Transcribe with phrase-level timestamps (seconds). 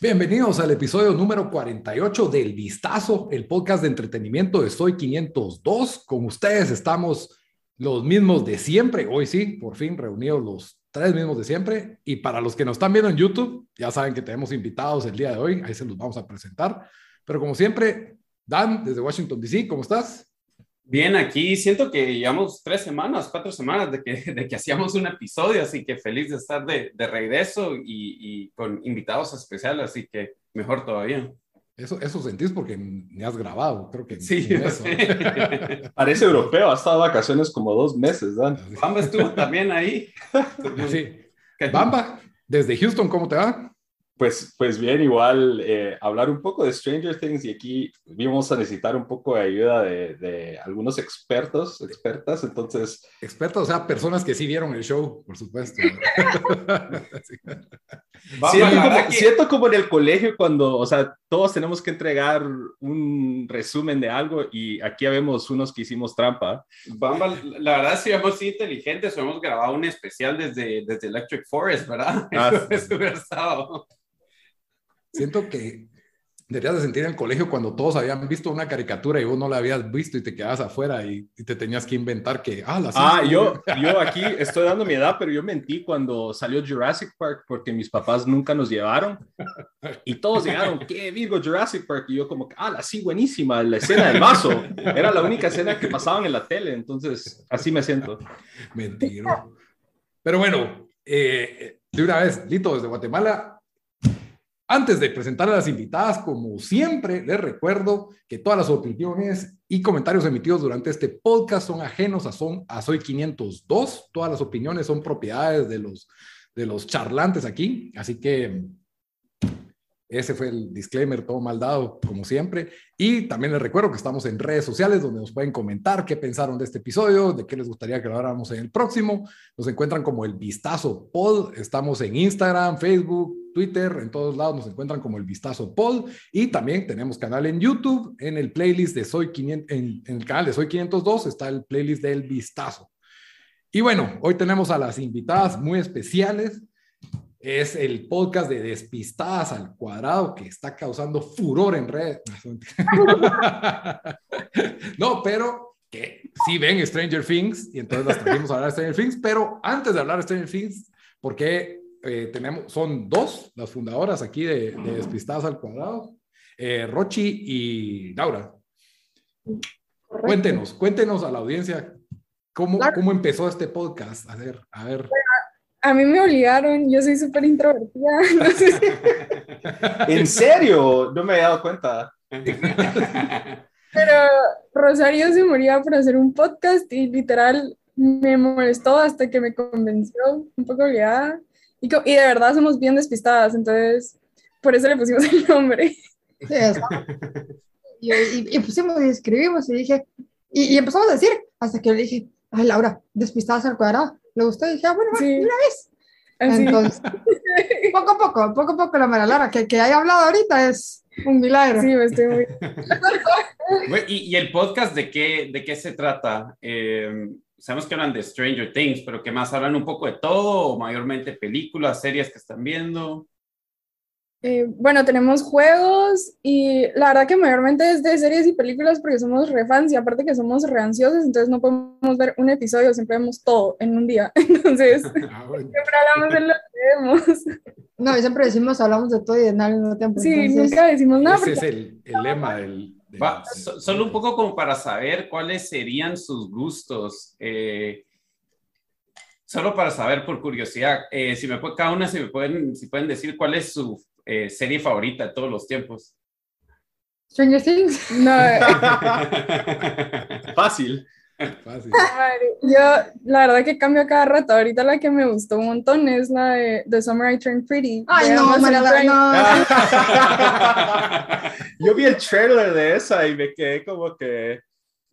[0.00, 6.04] Bienvenidos al episodio número 48 del Vistazo, el podcast de entretenimiento de Soy 502.
[6.04, 7.38] Con ustedes estamos
[7.78, 9.06] los mismos de siempre.
[9.06, 11.98] Hoy sí, por fin reunidos los tres mismos de siempre.
[12.04, 15.16] Y para los que nos están viendo en YouTube, ya saben que tenemos invitados el
[15.16, 15.62] día de hoy.
[15.64, 16.82] Ahí se los vamos a presentar.
[17.24, 20.31] Pero como siempre, Dan, desde Washington, D.C., ¿cómo estás?
[20.84, 25.06] Bien, aquí siento que llevamos tres semanas, cuatro semanas de que, de que hacíamos un
[25.06, 30.08] episodio, así que feliz de estar de, de regreso y, y, con invitados especiales, así
[30.10, 31.32] que mejor todavía.
[31.76, 34.20] Eso, eso sentís porque ni has grabado, creo que.
[34.20, 34.84] Sí, eso.
[35.94, 38.58] Parece europeo, ha estado de vacaciones como dos meses, Dan.
[38.80, 40.08] Bamba estuvo también ahí.
[40.88, 41.08] Sí.
[41.72, 43.71] Bamba, desde Houston, ¿cómo te va?
[44.16, 48.56] Pues, pues bien, igual eh, hablar un poco de Stranger Things y aquí vimos a
[48.56, 53.04] necesitar un poco de ayuda de, de, algunos expertos, expertas, entonces...
[53.20, 55.82] Expertos, o sea, personas que sí vieron el show, por supuesto.
[58.50, 59.12] siento, como, que...
[59.12, 62.46] siento como en el colegio cuando, o sea, todos tenemos que entregar
[62.80, 66.64] un resumen de algo y aquí vemos unos que hicimos trampa.
[66.86, 71.88] Bamba, la verdad, si hemos sido inteligentes, hemos grabado un especial desde, desde Electric Forest,
[71.88, 72.28] ¿verdad?
[72.36, 73.86] Ah, Eso estado...
[75.12, 75.88] Siento que
[76.52, 79.48] deberías de sentir en el colegio cuando todos habían visto una caricatura y vos no
[79.48, 82.78] la habías visto y te quedabas afuera y, y te tenías que inventar que, ah,
[82.78, 87.10] la Ah, yo, yo aquí estoy dando mi edad, pero yo mentí cuando salió Jurassic
[87.16, 89.18] Park porque mis papás nunca nos llevaron
[90.04, 92.04] y todos llegaron, ¿qué Virgo Jurassic Park?
[92.08, 94.50] Y yo como, ah, la sí, buenísima, la escena del vaso.
[94.76, 98.18] Era la única escena que pasaban en la tele, entonces así me siento.
[98.74, 99.56] Mentiro.
[100.22, 103.51] Pero bueno, eh, de una vez, Lito, desde Guatemala,
[104.68, 109.82] antes de presentar a las invitadas, como siempre, les recuerdo que todas las opiniones y
[109.82, 114.10] comentarios emitidos durante este podcast son ajenos a, son, a Soy 502.
[114.12, 116.08] Todas las opiniones son propiedades de los,
[116.54, 117.92] de los charlantes aquí.
[117.96, 118.64] Así que
[120.08, 122.70] ese fue el disclaimer todo mal dado, como siempre.
[122.98, 126.58] Y también les recuerdo que estamos en redes sociales donde nos pueden comentar qué pensaron
[126.58, 129.28] de este episodio, de qué les gustaría que lo habláramos en el próximo.
[129.56, 131.54] Nos encuentran como el Vistazo Pod.
[131.56, 136.10] Estamos en Instagram, Facebook, Twitter, en todos lados nos encuentran como el Vistazo Pod.
[136.32, 140.24] Y también tenemos canal en YouTube, en el playlist de Soy 500, en, en el
[140.24, 142.90] canal de Soy 502 está el playlist del Vistazo.
[143.70, 146.62] Y bueno, hoy tenemos a las invitadas muy especiales
[147.42, 152.22] es el podcast de Despistadas al Cuadrado que está causando furor en redes.
[154.98, 158.96] no, pero que sí ven Stranger Things y entonces las trajimos a hablar de Stranger
[158.96, 160.90] Things, pero antes de hablar de Stranger Things,
[161.20, 166.16] porque eh, tenemos, son dos las fundadoras aquí de, de Despistadas al Cuadrado,
[166.58, 168.52] eh, Rochi y Laura.
[169.44, 170.26] Correcto.
[170.26, 171.94] Cuéntenos, cuéntenos a la audiencia
[172.52, 172.94] cómo, claro.
[172.94, 174.28] cómo empezó este podcast.
[174.28, 175.08] A ver, a ver.
[175.08, 175.24] Bueno,
[175.80, 178.10] a mí me obligaron, yo soy súper introvertida.
[178.36, 178.86] No sé si...
[180.12, 181.12] ¿En serio?
[181.14, 182.12] No me había dado cuenta.
[182.30, 184.18] Pero
[184.72, 190.22] Rosario se moría por hacer un podcast y literal me molestó hasta que me convenció,
[190.56, 191.40] un poco obligada.
[191.82, 194.16] Y, y de verdad somos bien despistadas, entonces
[194.62, 195.94] por eso le pusimos el nombre.
[196.40, 196.54] Sí,
[198.00, 200.06] y, y, y, pusimos y escribimos y dije,
[200.50, 204.44] y, y empezamos a decir, hasta que le dije, ay Laura, despistadas al cuadrado le
[204.44, 205.40] gustó y dije, ah, bueno, sí.
[205.40, 205.90] una vez.
[206.38, 206.62] Así.
[206.62, 207.00] Entonces,
[207.92, 211.04] poco a poco, poco a poco la Mara Lara, que, que haya hablado ahorita es
[211.26, 211.80] un milagro.
[211.80, 212.46] Sí, me estoy muy...
[214.08, 216.56] ¿Y, ¿Y, el podcast de qué, de qué se trata?
[216.60, 217.28] Eh,
[217.62, 219.52] sabemos que hablan de Stranger Things, pero ¿qué más?
[219.52, 223.28] ¿Hablan un poco de todo o mayormente películas, series que están viendo?
[224.42, 229.20] Eh, bueno, tenemos juegos y la verdad que mayormente es de series y películas porque
[229.20, 232.92] somos re fans y aparte que somos re ansiosos, entonces no podemos ver un episodio,
[232.92, 234.32] siempre vemos todo en un día.
[234.36, 235.70] Entonces, ah, bueno.
[235.70, 237.44] siempre hablamos de lo que vemos.
[237.96, 240.20] No, y siempre decimos hablamos de todo y de nada al mismo tiempo.
[240.20, 240.70] Sí, entonces...
[240.72, 241.36] nunca decimos nada.
[241.36, 241.68] Ese porque...
[241.68, 243.01] es el, el lema del...
[243.20, 247.34] Va, so, solo un poco como para saber cuáles serían sus gustos.
[247.38, 248.04] Eh,
[249.44, 252.86] solo para saber por curiosidad, eh, si me puede, cada una si me pueden, si
[252.86, 256.14] pueden decir cuál es su eh, serie favorita de todos los tiempos?
[257.30, 258.10] Stranger Things.
[258.12, 258.30] No.
[260.54, 261.06] Fácil.
[261.64, 261.92] Fácil.
[262.62, 262.78] Yo,
[263.24, 264.52] la verdad que cambio cada rato.
[264.52, 268.04] Ahorita la que me gustó un montón es la de The Summer I Turned Pretty.
[268.08, 269.32] Ay, no, María, no.
[271.86, 274.60] Yo vi el trailer de esa y me quedé como que.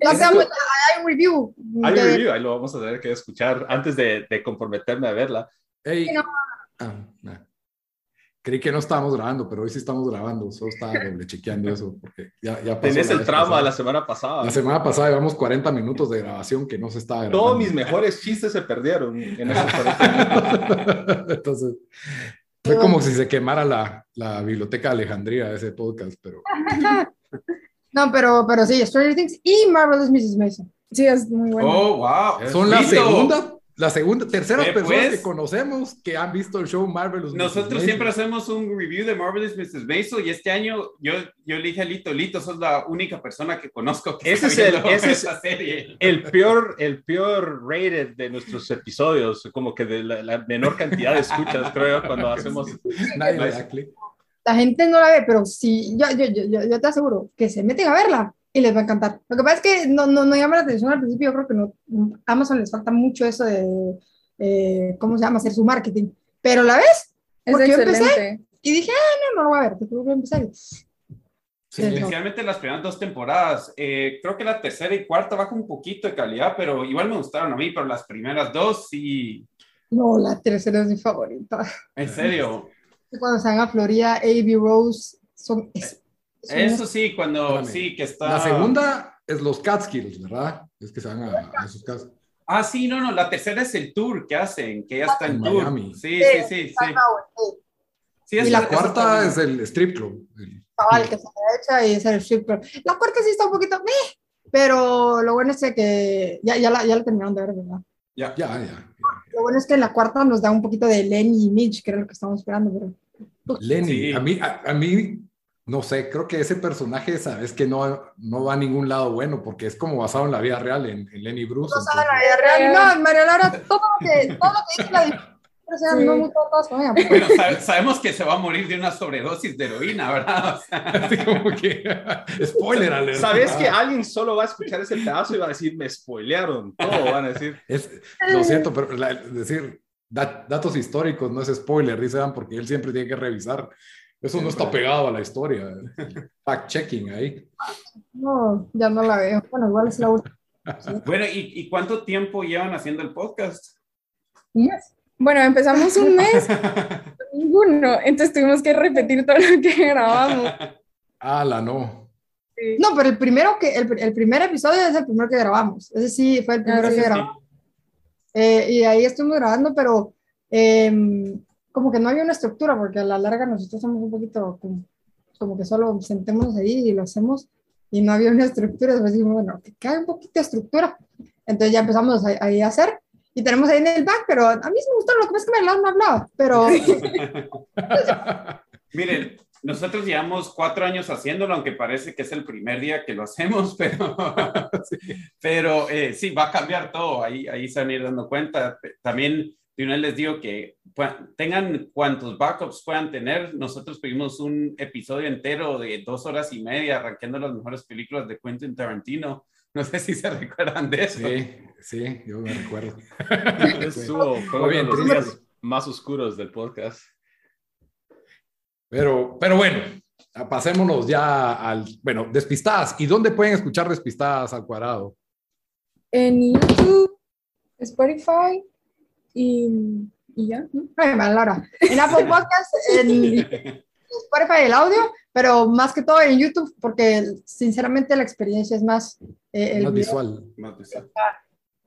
[0.02, 1.54] No, hay un review.
[1.84, 5.14] Hay un review, ahí lo vamos a tener que escuchar antes de, de comprometerme a
[5.14, 5.50] verla.
[5.84, 6.10] Hey.
[6.14, 6.24] No.
[6.80, 7.49] Ah, no.
[8.50, 10.52] Creí que no estábamos grabando, pero hoy sí estamos grabando.
[10.52, 11.96] Solo estaba doble chequeando eso.
[12.02, 14.44] Porque ya, ya pasó Tenés el trauma de la semana pasada.
[14.44, 17.38] La semana pasada llevamos 40 minutos de grabación que no se estaba grabando.
[17.38, 21.76] Todos mis mejores chistes se perdieron en esos 40 Entonces,
[22.64, 26.42] fue como si se quemara la, la biblioteca de Alejandría de ese podcast, pero...
[27.92, 30.38] No, pero, pero sí, Stranger Things y Marvelous Mrs.
[30.38, 30.72] Mason.
[30.92, 31.70] Sí, es muy bueno.
[31.70, 32.50] Oh, wow.
[32.52, 36.86] Son la segunda la segunda, tercera persona personas que conocemos que han visto el show
[36.86, 39.86] Marvelous Nosotros siempre hacemos un review de Marvelous Mrs.
[39.86, 41.14] Maisel y este año yo,
[41.46, 44.58] yo le dije a Lito, Lito, sos la única persona que conozco que ese es
[44.58, 45.96] el, ese es serie.
[45.98, 51.22] el peor el peor rated de nuestros episodios, como que de la, menor cantidad de
[51.22, 52.68] escuchas, creo, cuando hacemos...
[54.46, 57.64] La gente no la ve, pero sí, yo, yo, yo, yo te aseguro que se
[57.64, 59.22] meten a verla y les va a encantar.
[59.28, 61.48] Lo que pasa es que no, no, no llama la atención al principio, yo creo
[61.48, 61.74] que no,
[62.26, 64.00] Amazon les falta mucho eso de,
[64.40, 66.10] eh, ¿cómo se llama?, hacer su marketing.
[66.42, 67.16] Pero la ves,
[67.46, 70.14] porque yo empecé y dije, ah, no, no lo voy a ver, te voy a
[70.14, 70.48] empezar.
[71.72, 73.72] Sí, especialmente las primeras dos temporadas.
[73.78, 77.18] Eh, creo que la tercera y cuarta baja un poquito de calidad, pero igual me
[77.18, 79.46] gustaron a mí, pero las primeras dos sí.
[79.92, 81.64] No, la tercera es mi favorita.
[81.96, 82.70] ¿En serio?
[83.20, 84.56] Cuando se a Florida, A.B.
[84.60, 85.72] Rose son
[86.42, 88.30] eso sí, cuando sí, que está.
[88.30, 90.62] La segunda es los Catskills, ¿verdad?
[90.80, 92.10] Es que se van a, a esos casas.
[92.52, 95.40] Ah, sí, no, no, la tercera es el tour que hacen, que ya está en,
[95.40, 95.62] tour.
[95.62, 95.94] Miami.
[95.94, 96.74] Sí, sí, sí,
[98.26, 98.38] sí.
[98.38, 100.28] y la cuarta es el strip club.
[100.36, 101.10] El...
[101.10, 101.28] que se
[101.62, 102.62] echa y es el strip club.
[102.86, 103.80] La cuarta sí está un poquito,
[104.50, 107.82] pero lo bueno es que ya, ya, la, ya la terminaron de ver, ¿verdad?
[108.16, 108.94] Ya, ya, ya.
[109.32, 111.84] Lo bueno es que en la cuarta nos da un poquito de Lenny y Mitch,
[111.84, 113.60] que era lo que estábamos esperando, pero...
[113.60, 115.20] Lenny, a mí, a, a mí
[115.70, 119.44] no sé, creo que ese personaje, sabes que no, no va a ningún lado bueno,
[119.44, 121.74] porque es como basado en la vida real, en, Lenny Bruce.
[121.76, 124.84] No, en la vida real, no, en María Laura, todo lo que, todo lo que
[124.84, 125.40] dice la
[125.72, 126.34] o sea, no mucho
[126.68, 126.94] con ella.
[126.94, 127.28] Bueno,
[127.60, 130.60] sabemos que se va a morir de una sobredosis de heroína, ¿verdad?
[130.72, 131.84] Así como que,
[132.46, 133.20] spoiler alert.
[133.20, 136.76] Sabes que alguien solo va a escuchar ese pedazo y va a decir, me spoilearon,
[136.76, 137.62] todo van a decir.
[137.68, 137.90] Es,
[138.32, 138.88] lo siento, pero
[139.32, 143.70] decir datos históricos no es spoiler, dice Dan, porque él siempre tiene que revisar
[144.22, 145.66] eso no está pegado a la historia.
[146.46, 147.50] Fact-checking ahí.
[148.14, 149.44] No, ya no la veo.
[149.50, 150.36] Bueno, igual es la última.
[151.06, 153.78] Bueno, ¿y, ¿y, cuánto tiempo llevan haciendo el podcast?
[155.18, 156.48] Bueno, empezamos un mes,
[157.34, 160.54] ninguno, entonces tuvimos que repetir todo lo que grabamos.
[161.20, 162.10] Ah, la no.
[162.78, 165.92] No, pero el primero que, el, el, primer episodio es el primero que grabamos.
[165.92, 167.44] Ese sí fue el primero ah, que grabamos.
[168.34, 170.14] Eh, y ahí estuvimos grabando, pero
[170.52, 170.92] eh,
[171.80, 175.58] como que no había una estructura, porque a la larga nosotros somos un poquito como,
[175.58, 177.48] que solo sentémonos ahí y lo hacemos,
[177.90, 180.98] y no había una estructura, entonces bueno, que cae un poquito de estructura.
[181.46, 183.00] Entonces ya empezamos ahí a hacer,
[183.34, 185.52] y tenemos ahí en el back, pero a mí me gustó, lo que pasa es
[185.52, 186.68] que me no hablaba, pero...
[188.94, 193.24] Miren, nosotros llevamos cuatro años haciéndolo, aunque parece que es el primer día que lo
[193.24, 194.18] hacemos, pero,
[195.40, 198.80] pero eh, sí, va a cambiar todo, ahí, ahí se van a ir dando cuenta.
[199.02, 200.76] También de una vez les digo que
[201.36, 203.56] tengan cuantos backups puedan tener.
[203.56, 208.40] Nosotros pedimos un episodio entero de dos horas y media arrancando las mejores películas de
[208.40, 209.46] Quentin Tarantino.
[209.74, 211.20] No sé si se recuerdan de eso.
[211.20, 211.48] Sí,
[211.80, 212.98] sí, yo me recuerdo.
[213.82, 217.02] Estuvo fue los días más oscuros del podcast.
[218.90, 219.80] Pero, pero bueno,
[220.50, 223.00] pasémonos ya al, bueno, Despistadas.
[223.00, 225.16] ¿Y dónde pueden escuchar Despistadas al cuadrado?
[226.12, 227.20] En YouTube,
[227.78, 228.64] Spotify
[229.34, 230.68] y y ya.
[230.98, 231.70] Laura.
[231.82, 233.10] En Apple Podcast, en
[234.10, 239.20] Spotify el audio, pero más que todo en YouTube, porque sinceramente la experiencia es más,
[239.54, 240.44] eh, visual.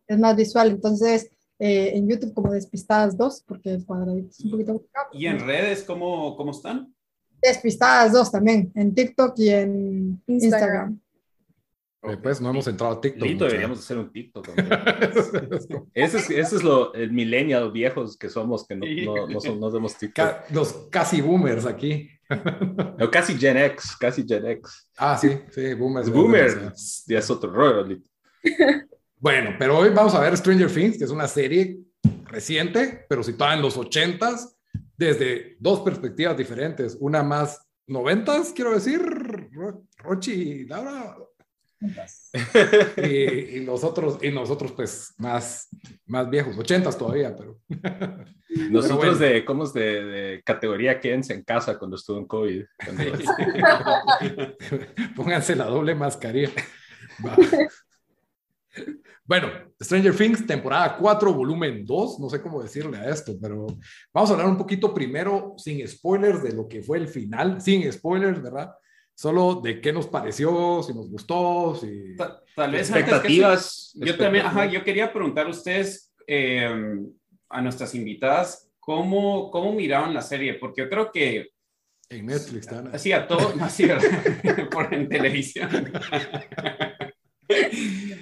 [0.06, 4.50] Es más visual, entonces eh, en YouTube como Despistadas 2, porque el cuadradito es un
[4.52, 4.84] poquito...
[5.12, 6.94] ¿Y en redes cómo, cómo están?
[7.40, 11.00] Despistadas 2 también, en TikTok y en Instagram.
[12.20, 13.28] Pues no hemos entrado a TikTok.
[13.28, 14.48] Lito, deberíamos hacer un TikTok.
[15.94, 19.60] ese, es, ese es lo, el millennial viejos que somos, que no, no, no, son,
[19.60, 20.50] no hacemos TikTok.
[20.50, 22.10] los casi boomers aquí.
[22.98, 24.90] No, casi Gen X, casi Gen X.
[24.96, 26.10] Ah, sí, sí, boomers.
[26.10, 28.10] Boomers, ya es otro rollo, Lito.
[29.22, 31.78] Bueno, pero hoy vamos a ver Stranger Things, que es una serie
[32.24, 34.58] reciente, pero situada en los ochentas,
[34.96, 36.96] desde dos perspectivas diferentes.
[36.98, 39.00] Una más noventas, quiero decir,
[39.98, 41.16] Rochi y Laura,
[42.96, 45.68] y, nosotros, y nosotros, pues, más,
[46.06, 47.58] más viejos, ochentas todavía, pero.
[48.70, 52.64] Nosotros de, ¿cómo es de, categoría quédense en casa cuando estuvo en COVID?
[55.16, 56.50] Pónganse la doble mascarilla.
[59.24, 59.48] Bueno,
[59.80, 63.66] Stranger Things, temporada 4, volumen 2, no sé cómo decirle a esto, pero
[64.12, 67.90] vamos a hablar un poquito primero, sin spoilers, de lo que fue el final, sin
[67.90, 68.72] spoilers, ¿verdad?
[69.22, 72.16] Solo de qué nos pareció, si nos gustó, si...
[72.16, 73.92] Tal, vez expectativas.
[73.94, 76.68] yo también, ajá, yo quería preguntar a ustedes, eh,
[77.48, 80.54] a nuestras invitadas, ¿cómo, cómo miraban la serie?
[80.54, 81.50] Porque yo creo que
[82.10, 82.90] en Netflix, ¿no?
[82.92, 83.86] Así a todos, así,
[84.72, 85.70] por en televisión.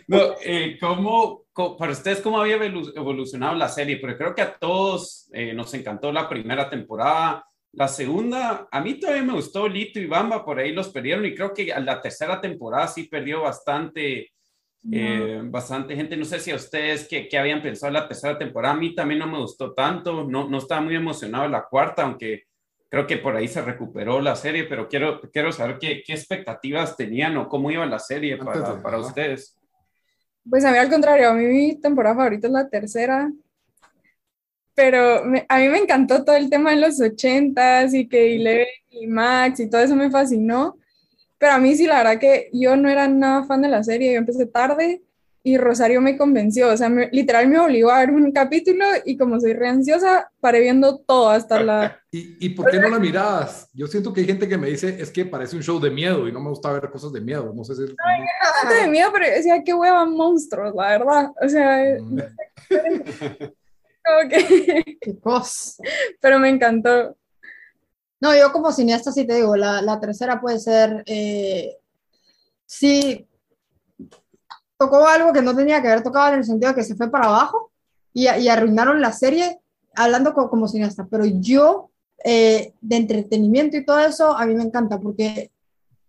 [0.07, 1.47] no, eh, ¿cómo,
[1.79, 3.97] para ustedes, cómo había evolucionado la serie?
[3.97, 7.47] Porque creo que a todos eh, nos encantó la primera temporada.
[7.73, 11.35] La segunda, a mí todavía me gustó Lito y Bamba, por ahí los perdieron y
[11.35, 14.33] creo que la tercera temporada sí perdió bastante,
[14.91, 16.17] eh, bastante gente.
[16.17, 18.75] No sé si a ustedes qué, qué, habían pensado en la tercera temporada.
[18.75, 22.03] A mí también no me gustó tanto, no, no estaba muy emocionado en la cuarta,
[22.03, 22.45] aunque
[22.89, 26.97] creo que por ahí se recuperó la serie, pero quiero, quiero saber qué, qué expectativas
[26.97, 29.57] tenían o cómo iba la serie para, para ustedes.
[30.49, 33.31] Pues a mí al contrario, a mí mi temporada favorita es la tercera,
[34.75, 39.07] pero a mí me encantó todo el tema de los ochentas y que Eleven y
[39.07, 40.79] Max y todo eso me fascinó,
[41.39, 44.13] pero a mí sí, la verdad que yo no era nada fan de la serie,
[44.13, 45.03] yo empecé tarde
[45.43, 49.41] y Rosario me convenció, o sea, literal me obligó a ver un capítulo y como
[49.41, 51.99] soy re ansiosa, paré viendo todo hasta la...
[52.11, 53.71] ¿Y, ¿Y por qué no la mirabas?
[53.73, 56.29] Yo siento que hay gente que me dice, es que parece un show de miedo
[56.29, 57.83] y no me gusta ver cosas de miedo, no sé si...
[57.83, 61.97] No, de miedo, pero decía, qué hueva monstruos, la verdad, o sea...
[64.29, 64.99] Que...
[65.01, 65.83] Qué cosa.
[66.21, 67.17] Pero me encantó.
[68.21, 71.03] No, yo como cineasta sí te digo, la, la tercera puede ser...
[71.07, 71.77] Eh,
[72.67, 73.27] sí,
[74.79, 77.11] tocó algo que no tenía que haber tocado en el sentido de que se fue
[77.11, 77.71] para abajo
[78.13, 79.61] y, y arruinaron la serie
[79.95, 81.07] hablando como, cineasta.
[81.11, 81.91] Pero yo,
[82.25, 85.51] eh, de entretenimiento y todo eso, a mí me encanta porque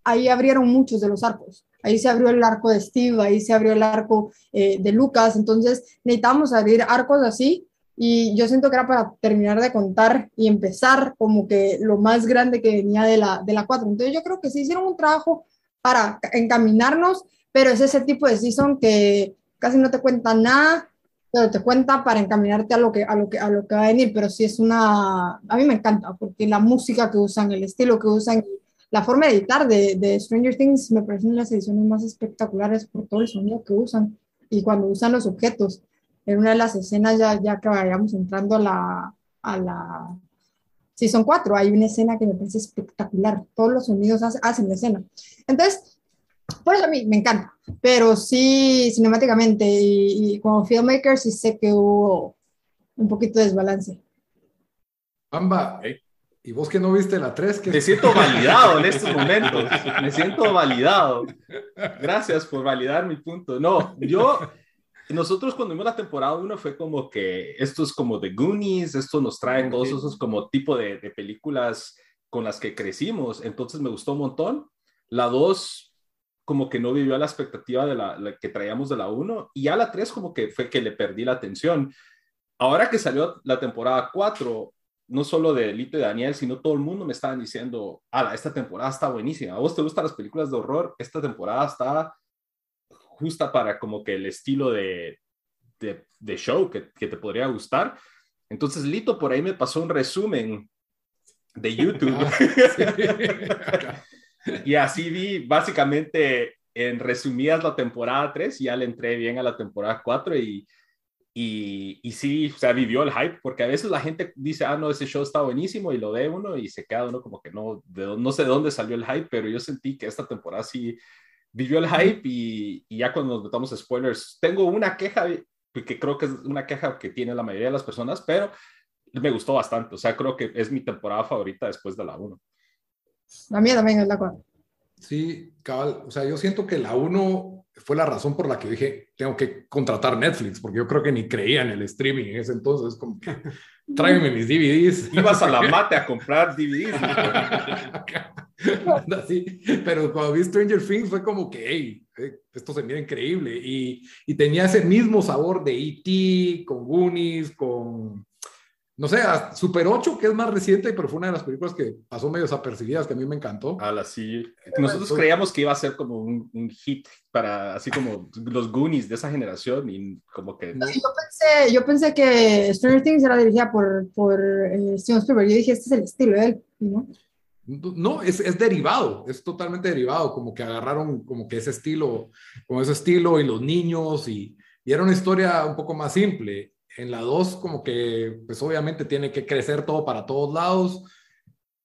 [0.04, 1.66] ahí abrieron muchos de los arcos.
[1.84, 5.36] Ahí se abrió el arco de Steve, ahí se abrió el arco eh, de Lucas.
[5.36, 10.48] Entonces necesitamos abrir arcos así y yo siento que era para terminar de contar y
[10.48, 13.88] empezar como que lo más grande que venía de la, de la 4.
[13.88, 15.46] Entonces yo creo que se hicieron un trabajo
[15.82, 20.90] para encaminarnos pero es ese tipo de season que casi no te cuenta nada,
[21.32, 23.86] pero te cuenta para encaminarte a lo que, a lo que, a lo que va
[23.86, 27.52] a venir, pero sí es una, a mí me encanta, porque la música que usan,
[27.52, 28.44] el estilo que usan,
[28.90, 33.08] la forma de editar de, de Stranger Things me parecen las ediciones más espectaculares por
[33.08, 34.18] todo el sonido que usan
[34.50, 35.82] y cuando usan los objetos.
[36.26, 40.18] En una de las escenas, ya, ya que vayamos entrando a la, a la
[40.94, 43.44] Season 4, hay una escena que me parece espectacular.
[43.56, 45.04] Todos los sonidos hacen la escena.
[45.48, 45.98] Entonces,
[46.64, 51.74] por eso a mí me encanta, pero sí cinemáticamente y, como filmmaker sí sé que
[51.74, 52.36] hubo
[52.96, 54.00] un poquito de desbalance.
[55.32, 55.82] Bamba,
[56.44, 57.60] ¿y vos que no viste la 3?
[57.60, 57.72] Que...
[57.72, 59.66] Me siento validado en estos momentos,
[60.02, 61.26] me siento validado.
[62.02, 63.60] Gracias por validar mi punto.
[63.60, 64.40] No, yo,
[65.14, 69.22] nosotros cuando vimos la temporada 1 fue como que esto es como The Goonies, esto
[69.22, 71.96] nos trae todos esos como tipo de, de películas
[72.30, 74.70] con las que crecimos, entonces me gustó un montón.
[75.10, 75.92] La 2
[76.46, 79.68] como que no vivió a la expectativa de la, que traíamos de la 1 y
[79.70, 81.94] a la 3 como que fue que le perdí la atención.
[82.60, 84.74] Ahora que salió la temporada 4,
[85.08, 88.54] no solo de Lito y Daniel, sino todo el mundo me estaban diciendo, ala, esta
[88.54, 89.56] temporada está buenísima.
[89.56, 90.96] ¿A vos te gustan las películas de horror?
[90.98, 92.14] Esta temporada está
[93.22, 95.18] justa para como que el estilo de,
[95.80, 97.98] de, show que, que, te podría gustar.
[98.50, 100.70] Entonces Lito por ahí me pasó un resumen
[101.56, 102.18] de YouTube.
[102.20, 104.04] Ah,
[104.66, 109.44] y así vi básicamente en resumidas la temporada 3 y ya le entré bien a
[109.44, 110.68] la temporada 4 y,
[111.34, 114.78] y, y, sí, o sea, vivió el hype, porque a veces la gente dice, ah,
[114.78, 117.52] no, ese show está buenísimo y lo ve uno y se queda uno como que
[117.52, 120.64] no, de, no sé de dónde salió el hype, pero yo sentí que esta temporada
[120.64, 120.98] sí
[121.52, 125.28] vivió el hype y, y ya cuando nos metamos spoilers, tengo una queja
[125.74, 128.52] que creo que es una queja que tiene la mayoría de las personas, pero
[129.14, 132.40] me gustó bastante, o sea, creo que es mi temporada favorita después de la 1.
[133.50, 134.44] La mía también es la 4.
[135.00, 136.04] Sí, cabal.
[136.06, 139.36] O sea, yo siento que la 1 fue la razón por la que dije, tengo
[139.36, 143.00] que contratar Netflix, porque yo creo que ni creía en el streaming en ese entonces.
[143.00, 143.36] Como que,
[143.96, 145.14] tráigame mis DVDs.
[145.14, 146.96] Ibas a la mate a comprar DVDs.
[149.28, 149.46] sí,
[149.84, 153.58] pero cuando vi Stranger Things fue como que, hey, eh, esto se mira increíble.
[153.58, 158.26] Y, y tenía ese mismo sabor de E.T., con Goonies, con
[159.02, 159.18] no sé,
[159.56, 162.44] Super 8, que es más reciente, pero fue una de las películas que pasó medio
[162.44, 163.76] desapercibidas, que a mí me encantó.
[163.80, 164.44] la sí.
[164.78, 169.16] Nosotros creíamos que iba a ser como un, hit para, así como los Goonies de
[169.16, 170.68] esa generación y como que...
[170.68, 175.50] Yo pensé, yo pensé que Stranger Things era dirigida por, por eh, Steven Spielberg.
[175.50, 177.08] Yo dije, este es el estilo de él, ¿no?
[177.66, 182.32] No, es, es, derivado, es totalmente derivado, como que agarraron como que ese estilo,
[182.66, 186.74] como ese estilo y los niños y y era una historia un poco más simple.
[186.98, 191.04] En la 2 como que pues obviamente tiene que crecer todo para todos lados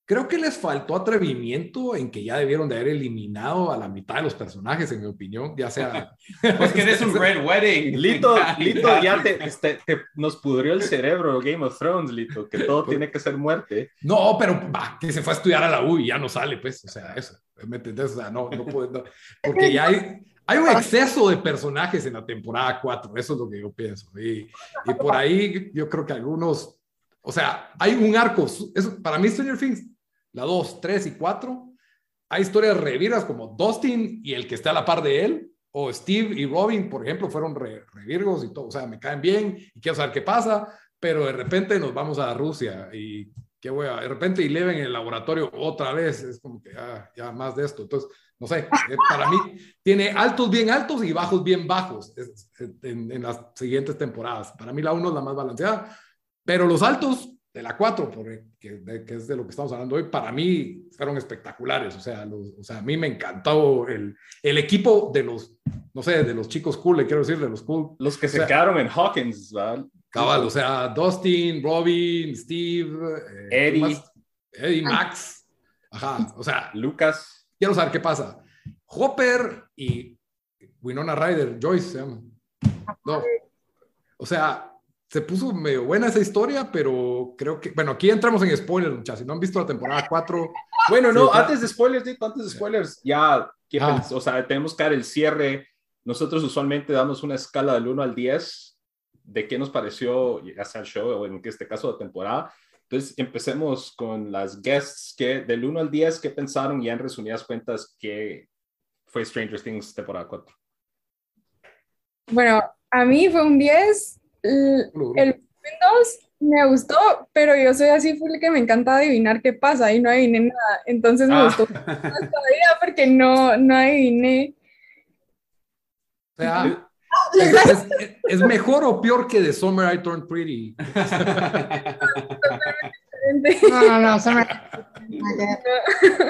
[0.08, 4.14] Creo que les faltó atrevimiento en que ya debieron de haber eliminado a la mitad
[4.14, 6.12] de los personajes, en mi opinión, ya sea...
[6.58, 8.00] Pues que eres un Red Wedding.
[8.00, 12.84] Lito, Lito ya este, te, nos pudrió el cerebro Game of Thrones, Lito, que todo
[12.84, 13.90] tiene que ser muerte.
[14.02, 16.58] No, pero va, que se fue a estudiar a la U y ya no sale,
[16.58, 17.36] pues, o sea, eso,
[17.66, 18.12] ¿me entendés?
[18.12, 19.02] O sea, no, no puede,
[19.42, 23.50] porque ya hay, hay un exceso de personajes en la temporada 4, eso es lo
[23.50, 24.08] que yo pienso.
[24.16, 24.48] Y,
[24.84, 26.78] y por ahí yo creo que algunos,
[27.22, 29.95] o sea, hay un arco, eso, para mí Stranger Things
[30.36, 31.72] la 2, 3 y 4,
[32.28, 35.92] hay historias reviras como Dustin y el que está a la par de él, o
[35.92, 39.80] Steve y Robin, por ejemplo, fueron revirgos y todo, o sea, me caen bien y
[39.80, 40.68] quiero saber qué pasa,
[41.00, 44.92] pero de repente nos vamos a Rusia y qué voy de repente y en el
[44.92, 48.96] laboratorio otra vez, es como que ah, ya más de esto, entonces, no sé, eh,
[49.08, 49.38] para mí
[49.82, 52.12] tiene altos bien altos y bajos bien bajos
[52.82, 54.52] en, en las siguientes temporadas.
[54.52, 55.98] Para mí la 1 es la más balanceada,
[56.44, 58.12] pero los altos de la 4,
[58.60, 61.96] que, que, es de lo que estamos hablando hoy, para mí fueron espectaculares.
[61.96, 65.56] O sea, o sea a mí me encantó el, el, equipo de los,
[65.94, 67.96] no sé, de los chicos cool, le quiero decir, de los cool.
[67.98, 69.86] Los que se quedaron en Hawkins, ¿verdad?
[70.10, 72.90] Cabal, o sea, Dustin, Robin, Steve,
[73.50, 74.02] eh, Eddie,
[74.52, 75.48] Eddie, Max,
[75.90, 77.48] ajá, o sea, Lucas.
[77.58, 78.38] Quiero saber qué pasa.
[78.84, 80.14] Hopper y
[80.82, 82.04] Winona Ryder, Joyce,
[83.06, 83.22] No,
[84.18, 84.75] o sea,
[85.08, 89.20] se puso medio buena esa historia, pero creo que, bueno, aquí entramos en spoilers, muchachos.
[89.20, 90.52] Si no han visto la temporada 4.
[90.88, 93.34] Bueno, no, antes de spoilers, Dito, antes de spoilers, ya,
[93.80, 94.06] ah.
[94.10, 95.68] o sea, tenemos que dar el cierre.
[96.04, 98.78] Nosotros usualmente damos una escala del 1 al 10
[99.22, 102.52] de qué nos pareció, ya sea el show o en este caso la temporada.
[102.82, 107.44] Entonces, empecemos con las guests que del 1 al 10, ¿qué pensaron ya en resumidas
[107.44, 108.48] cuentas que
[109.06, 110.54] fue Stranger Things temporada 4?
[112.32, 116.96] Bueno, a mí fue un 10 el Windows me gustó,
[117.32, 120.82] pero yo soy así full que me encanta adivinar qué pasa y no adiviné nada.
[120.84, 121.44] Entonces me ah.
[121.44, 124.54] gustó todavía porque no, no adiviné.
[126.38, 126.86] O sea,
[128.28, 130.76] es, mejor o peor que The Summer I Turned Pretty?
[133.70, 134.18] no, no, no,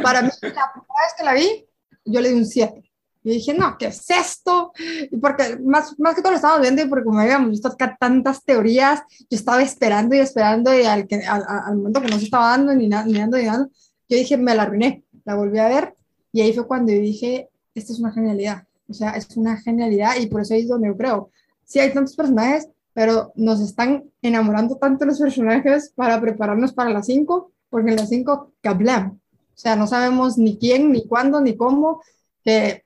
[0.02, 1.66] Para mí, la primera vez que la vi,
[2.04, 2.85] yo le di un 7.
[3.26, 4.72] Y dije, no, ¿qué es esto?
[5.10, 8.44] Y porque más, más que todo lo estaba viendo porque como habíamos visto acá tantas
[8.44, 12.26] teorías, yo estaba esperando y esperando y al, que, al, al momento que no se
[12.26, 13.68] estaba dando ni, nada ni dando ni dando,
[14.08, 15.96] yo dije, me la arruiné, la volví a ver
[16.30, 20.26] y ahí fue cuando dije, esta es una genialidad, o sea, es una genialidad y
[20.28, 21.30] por eso es donde yo creo,
[21.64, 27.06] sí hay tantos personajes, pero nos están enamorando tanto los personajes para prepararnos para las
[27.06, 29.18] 5, porque en las 5, kablam,
[29.56, 32.00] o sea, no sabemos ni quién, ni cuándo, ni cómo,
[32.44, 32.85] que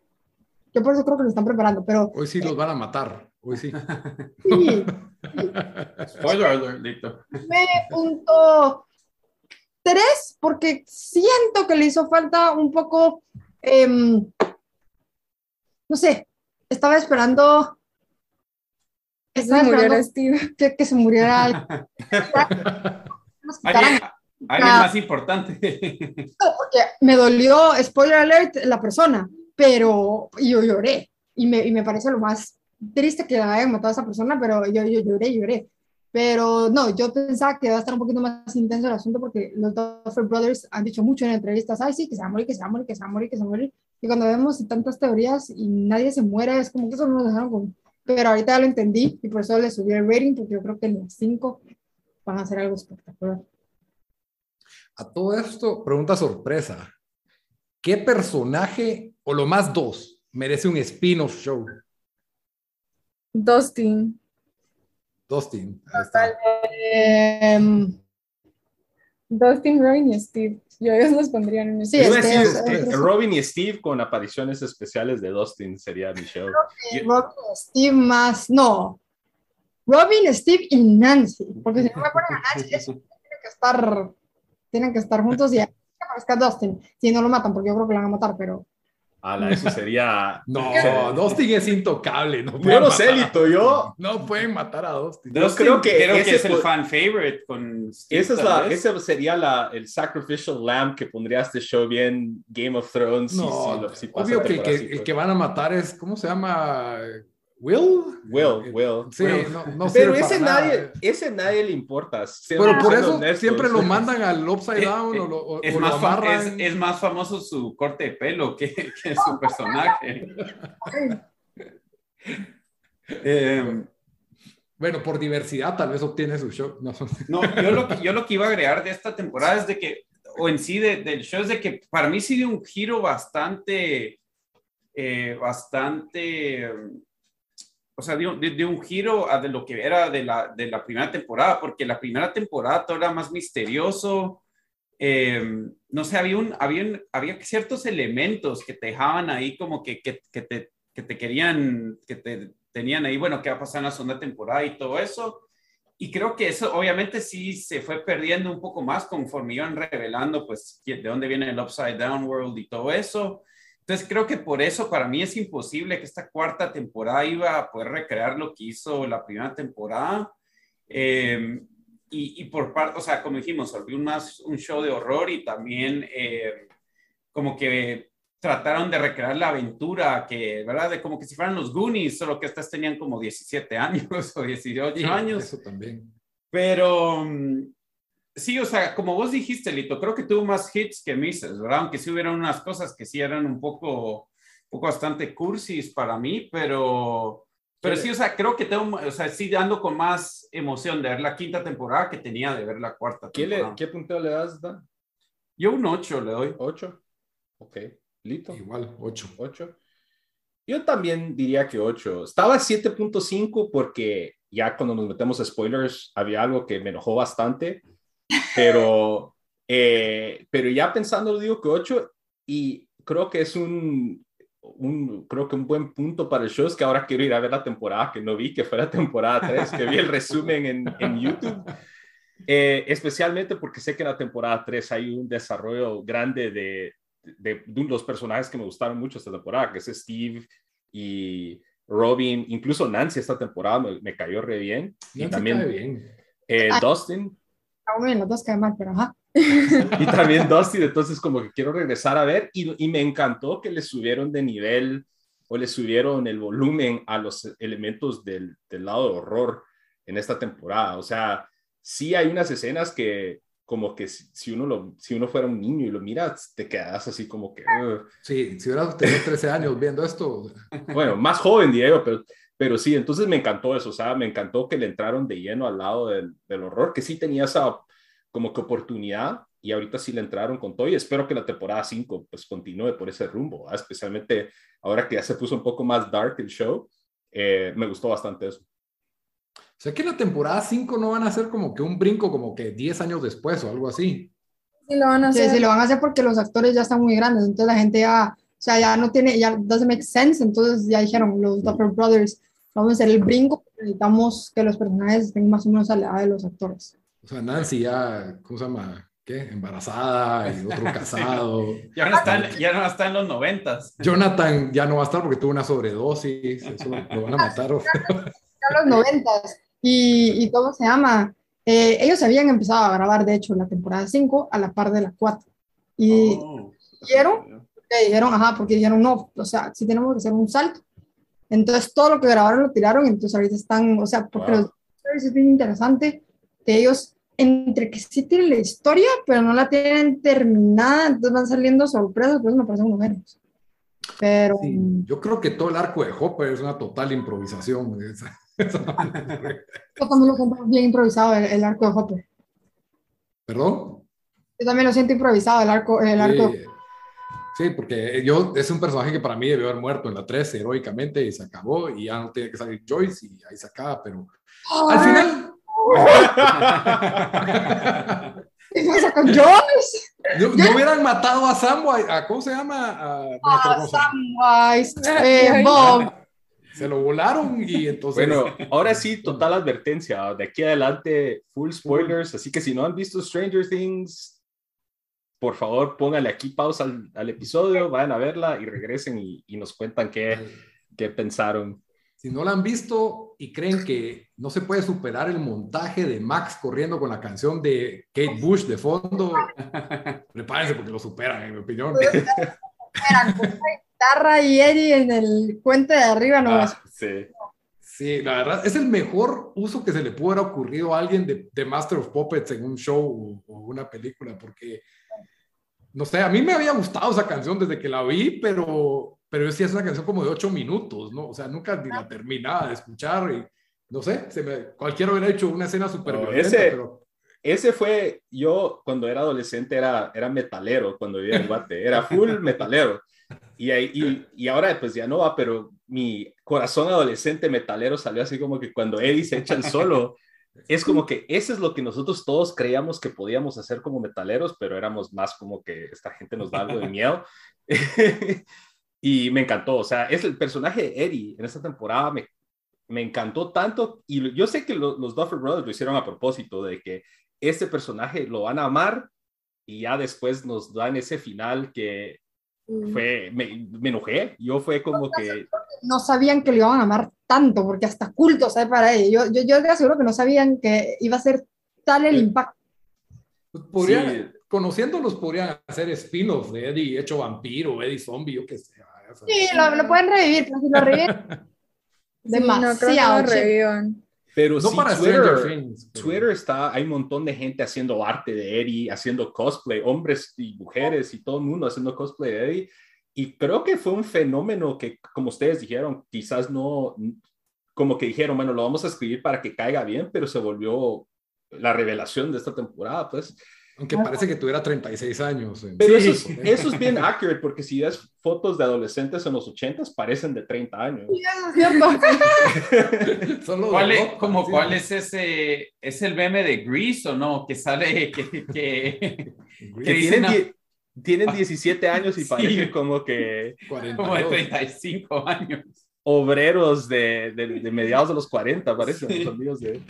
[0.72, 2.12] yo por eso creo que lo están preparando, pero...
[2.14, 3.72] Hoy sí los van a matar, hoy sí.
[4.42, 4.84] sí.
[6.06, 7.24] Spoiler alert, listo.
[7.90, 8.86] punto
[9.82, 13.24] tres, porque siento que le hizo falta un poco,
[13.62, 14.24] em,
[15.88, 16.28] no sé,
[16.68, 17.76] estaba esperando...
[19.32, 20.54] Estaba esperando Steve.
[20.56, 21.44] Que, que, se muriera
[23.64, 24.00] alguien,
[24.48, 25.52] alguien más importante.
[26.36, 29.28] Porque me dolió, spoiler alert, la persona
[29.60, 32.58] pero yo lloré y me, y me parece lo más
[32.94, 35.68] triste que hayan matado a esa persona, pero yo, yo lloré, lloré.
[36.10, 39.52] Pero no, yo pensaba que va a estar un poquito más intenso el asunto porque
[39.54, 42.46] los Duffer Brothers han dicho mucho en entrevistas, ay, sí, que se va a morir,
[42.46, 43.74] que se va a morir, que se va a morir, que se va a morir.
[44.00, 47.24] Y cuando vemos tantas teorías y nadie se muere, es como que eso no lo
[47.24, 47.76] dejaron con...
[48.02, 50.78] Pero ahorita ya lo entendí y por eso le subí el rating porque yo creo
[50.78, 51.60] que en los cinco
[52.24, 53.42] van a hacer algo espectacular.
[54.96, 56.88] A todo esto, pregunta sorpresa.
[57.80, 61.64] ¿Qué personaje, o lo más dos, merece un spin-off show?
[63.32, 64.20] Dustin.
[65.28, 65.80] Dustin.
[66.92, 67.96] Em,
[69.28, 70.60] Dustin, Robin y Steve.
[70.80, 75.28] Yo ellos los pondría en un sí, este, Robin y Steve con apariciones especiales de
[75.28, 76.48] Dustin sería mi show.
[77.04, 78.98] Robin y Steve más, no.
[79.86, 81.44] Robin, Steve y Nancy.
[81.62, 83.02] Porque si no me ponen a Nancy, tienen
[83.42, 84.10] que estar,
[84.72, 86.80] tienen que estar juntos y que Dustin.
[87.00, 88.66] Si no lo matan, porque yo creo que lo van a matar, pero.
[89.22, 90.42] Ala, eso sería.
[90.46, 92.42] no, Dustin es intocable.
[92.42, 93.94] No yo no sé, Lito, yo.
[93.98, 95.32] No pueden matar a Dustin.
[95.32, 97.90] Yo creo que, creo que es el fan favorite con.
[98.08, 102.78] esa, es la, ese sería la, el sacrificial lamb que pondría este show bien Game
[102.78, 103.34] of Thrones.
[103.34, 103.48] No,
[104.12, 105.94] obvio que, que el que van a matar es.
[105.94, 106.98] ¿Cómo se llama?
[107.60, 108.20] Will.
[108.30, 109.12] Will, eh, Will.
[109.12, 112.24] Sí, No, no Pero ese nadie, ese nadie le importa.
[112.48, 116.98] Pero por eso siempre lo mandan al upside down o, lo, es, más es, más
[116.98, 120.26] famoso su corte de pelo que, que su personaje.
[123.24, 123.82] Eh,
[124.76, 126.78] bueno, por diversidad tal vez obtiene su show.
[126.80, 126.92] No,
[127.60, 130.04] yo, lo que, yo lo que iba a agregar de esta temporada es de que,
[130.38, 134.20] o en sí del show, es de que para mí sí dio un giro bastante,
[134.94, 136.72] eh, bastante,
[138.00, 138.32] o sea, dio,
[138.68, 142.00] un giro a de lo que era de la, de la primera temporada, porque la
[142.00, 144.42] primera temporada todo era más misterioso.
[144.98, 145.42] Eh,
[145.90, 150.20] no sé, había, un, había, había ciertos elementos que te dejaban ahí como que, que,
[150.32, 153.84] que, te, que te querían, que te tenían ahí, bueno, qué va a pasar en
[153.84, 155.42] la segunda temporada y todo eso.
[155.98, 160.46] Y creo que eso obviamente sí se fue perdiendo un poco más conforme iban revelando,
[160.46, 163.44] pues, de dónde viene el Upside Down World y todo eso.
[163.90, 167.68] Entonces creo que por eso para mí es imposible que esta cuarta temporada iba a
[167.68, 170.32] poder recrear lo que hizo la primera temporada.
[170.86, 171.66] Em,
[172.08, 175.44] y, y, por parte, o sea, como dijimos, volvió más un show de horror y
[175.44, 176.68] también eh,
[177.32, 180.90] como que trataron de recrear la aventura, que, ¿verdad?
[180.90, 184.42] De como que si fueran los Goonies, solo que estas tenían como 17 años o
[184.42, 185.42] 18 años.
[185.42, 186.14] Eso también.
[186.48, 187.26] Pero
[188.34, 191.80] sí, o sea, como vos dijiste, Lito, creo que tuvo más hits que misses, ¿verdad?
[191.80, 194.30] Aunque sí hubieran unas cosas que sí eran un poco,
[194.68, 197.46] poco bastante cursis para mí, pero,
[197.80, 201.10] pero sí, o sea, creo que tengo, o sea, sí dando con más emoción de
[201.10, 204.30] ver la quinta temporada que tenía de ver la cuarta ¿Qué, le, ¿qué punteo le
[204.30, 204.86] das, Dan?
[205.60, 206.54] Yo un 8 le doy.
[206.56, 207.02] 8.
[207.58, 207.76] Ok.
[208.22, 208.54] Lito.
[208.54, 209.28] Igual, 8.
[209.36, 209.76] 8.
[210.66, 212.24] Yo también diría que 8.
[212.24, 217.82] Estaba 7.5 porque ya cuando nos metemos a spoilers había algo que me enojó bastante,
[218.54, 219.34] pero,
[219.66, 222.10] eh, pero ya pensando digo que 8
[222.46, 224.24] y creo que es un,
[224.60, 227.40] un, creo que un buen punto para el show es que ahora quiero ir a
[227.40, 230.66] ver la temporada que no vi, que fue la temporada 3, que vi el resumen
[230.66, 231.64] en, en YouTube.
[232.46, 237.62] Eh, especialmente porque sé que en la temporada 3 hay un desarrollo grande de, de,
[237.66, 240.46] de, los personajes que me gustaron mucho esta temporada, que es Steve
[240.92, 244.96] y Robin, incluso Nancy esta temporada me, cayó re bien.
[245.14, 246.16] y también bien.
[246.46, 247.36] Eh, Dustin.
[247.98, 249.14] Bueno, los dos caen mal, pero ajá.
[249.34, 253.70] y también Dustin, entonces como que quiero regresar a ver y, y me encantó que
[253.70, 255.06] le subieron de nivel
[255.48, 259.64] o le subieron el volumen a los elementos del, del lado de horror
[260.06, 260.96] en esta temporada.
[260.96, 261.48] O sea,
[261.80, 265.86] sí hay unas escenas que como que si, uno lo, si uno fuera un niño
[265.86, 267.62] y lo miras, te quedas así como que...
[268.20, 270.52] Sí, si hubieras tenido 13 años viendo esto.
[270.92, 272.24] Bueno, más joven, Diego, pero,
[272.60, 275.66] pero sí, entonces me encantó eso, o sea, me encantó que le entraron de lleno
[275.66, 277.74] al lado del, del horror, que sí tenía esa
[278.30, 281.82] como que oportunidad y ahorita sí le entraron con todo y espero que la temporada
[281.82, 284.50] 5 pues continúe por ese rumbo, especialmente
[284.82, 286.86] ahora que ya se puso un poco más dark el show,
[287.32, 288.60] eh, me gustó bastante eso.
[289.56, 292.54] O sea que la temporada 5 no van a hacer como que un brinco como
[292.54, 294.30] que 10 años después o algo así.
[294.86, 295.50] Sí, lo van a hacer.
[295.50, 298.00] Sí, lo van a hacer porque los actores ya están muy grandes, entonces la gente
[298.00, 301.86] ya, o sea, ya no tiene, ya doesn't make sense, entonces ya dijeron los Duffer
[301.86, 302.42] Brothers,
[302.74, 306.06] vamos a hacer el brinco, necesitamos que los personajes estén más o menos a la
[306.06, 306.96] edad de los actores.
[307.22, 309.10] O sea, Nancy ya, ¿cómo se llama?
[309.24, 309.48] ¿Qué?
[309.48, 311.66] Embarazada y otro casado.
[311.94, 313.94] ya, no está, ya no está en los noventas.
[313.98, 317.70] Jonathan ya no va a estar porque tuvo una sobredosis, eso lo van a matar.
[317.70, 319.58] ya los noventas.
[319.82, 321.34] Y, y ¿cómo se llama?
[321.64, 325.02] Eh, ellos habían empezado a grabar, de hecho, la temporada 5 a la par de
[325.02, 325.50] la 4.
[325.98, 327.68] Y oh, dijeron,
[328.06, 330.80] dijeron, ajá, porque dijeron, no, o sea, sí tenemos que hacer un salto.
[331.50, 334.70] Entonces, todo lo que grabaron lo tiraron, entonces ahorita están, o sea, porque wow.
[335.14, 336.22] es bien interesante
[336.64, 341.46] que ellos, entre que sí tienen la historia, pero no la tienen terminada, entonces van
[341.48, 343.40] saliendo sorpresas, pues me parecen menos.
[344.20, 344.58] Pero...
[344.62, 347.98] Sí, yo creo que todo el arco de Hopper es una total improvisación.
[348.60, 352.28] Yo también lo siento bien improvisado el, arco de Hopper.
[353.46, 354.02] ¿Perdón?
[354.58, 356.00] Yo también lo siento improvisado el arco.
[356.02, 356.50] El arco.
[356.52, 356.58] Sí,
[357.68, 361.22] porque yo es un personaje que para mí debió haber muerto en la 13 heroicamente
[361.22, 364.26] y se acabó y ya no tiene que salir Joyce y ahí se acaba, pero
[364.88, 365.52] al final...
[368.72, 369.98] ¿Qué pasa con Joyce?
[370.38, 372.96] No, no, hubieran matado a Samwise, a, ¿cómo se llama?
[373.00, 374.94] A, no Samwise,
[375.24, 376.12] eh, Bob.
[376.74, 378.28] Se lo volaron y entonces...
[378.28, 380.34] Bueno, ahora sí, total advertencia.
[380.34, 382.34] De aquí adelante, full spoilers.
[382.34, 384.39] Así que si no han visto Stranger Things,
[385.40, 389.56] por favor, pónganle aquí pausa al, al episodio, vayan a verla y regresen y, y
[389.56, 390.38] nos cuentan qué,
[390.96, 391.82] qué pensaron.
[392.14, 396.20] Si no la han visto y creen que no se puede superar el montaje de
[396.20, 399.32] Max corriendo con la canción de Kate Bush de fondo,
[400.34, 401.94] prepárense porque lo superan, en mi opinión.
[404.00, 407.26] guitarra y Eddie en el puente de arriba no ah, sí.
[407.78, 411.26] sí, la verdad es el mejor uso que se le pudo haber ocurrido a alguien
[411.26, 414.82] de, de Master of Puppets en un show o, o, una película, porque
[415.92, 419.48] no sé, a mí me había gustado esa canción desde que la vi, pero pero
[419.48, 421.28] es es una canción como de ocho minutos, ¿no?
[421.28, 423.46] O sea, nunca ni la terminaba de escuchar y
[423.90, 427.02] no sé, se me, cualquiera hubiera hecho una escena súper no, ese, pero...
[427.42, 432.38] ese fue, yo cuando era adolescente era, era metalero, cuando vivía en Guate, era full
[432.40, 433.00] metalero.
[433.56, 438.38] Y, y, y, ahora pues ya no va, pero mi corazón adolescente metalero salió así
[438.38, 440.16] como que cuando Eddie se echa el solo,
[440.68, 444.56] es como que eso es lo que nosotros todos creíamos que podíamos hacer como metaleros,
[444.58, 447.24] pero éramos más como que esta gente nos da algo de miedo.
[449.00, 452.26] y me encantó, o sea, es el personaje de Eddie en esta temporada me,
[452.88, 456.80] me encantó tanto y yo sé que los Duffer Brothers lo hicieron a propósito de
[456.80, 457.04] que
[457.40, 459.08] este personaje lo van a amar
[459.64, 462.18] y ya después nos dan ese final que.
[462.92, 465.46] Fue, me, me enojé, yo fue como que...
[465.82, 468.68] No sabían que lo iban a amar tanto, porque hasta culto, ¿sabes?
[468.68, 469.26] Para ellos.
[469.26, 471.44] Yo, yo, yo te aseguro que no sabían que iba a ser
[471.84, 472.56] tal el impacto.
[473.50, 474.38] Pues podrían, sí.
[474.48, 478.72] Conociéndolos, podrían hacer spin-offs de Eddie hecho vampiro, Eddie zombie, yo qué sé.
[479.26, 481.16] Sí, lo, lo, pueden revivir, pero si lo reviven,
[482.22, 482.74] demasiado.
[482.74, 484.02] no creo que lo revivan.
[484.34, 485.90] Pero no sí, para Twitter, Things.
[485.92, 490.34] pero- Twitter está, hay un montón de gente haciendo arte de Eddie, haciendo cosplay, hombres
[490.36, 492.70] y mujeres y todo el mundo haciendo cosplay de Eddie.
[493.14, 496.94] Y creo que fue un fenómeno que, como ustedes dijeron, quizás no,
[497.74, 501.06] como que dijeron, bueno, lo vamos a escribir para que caiga bien, pero se volvió
[501.50, 503.36] la revelación de esta temporada, pues.
[503.80, 505.64] Aunque parece que tuviera 36 años.
[505.64, 509.24] en- Pero Sí, eso, es, eso es bien accurate, porque si ves fotos de adolescentes
[509.26, 511.06] en los 80s, parecen de 30 años.
[511.10, 513.42] Sí, eso es cierto.
[513.46, 514.50] Son los ¿Cuál es, como, sí.
[514.50, 515.72] ¿Cuál es ese?
[515.80, 517.46] ¿Es el meme de Grease o no?
[517.48, 519.32] Que sale, que, que,
[519.84, 520.54] Que tienen, a- die-
[521.02, 522.28] tienen 17 años y Sí.
[522.28, 523.96] parecen como que 42.
[523.96, 525.64] como de 35 años.
[526.02, 529.24] obreros de, de, de mediados de los 40, parecen Sí.
[529.24, 529.80] los amigos de...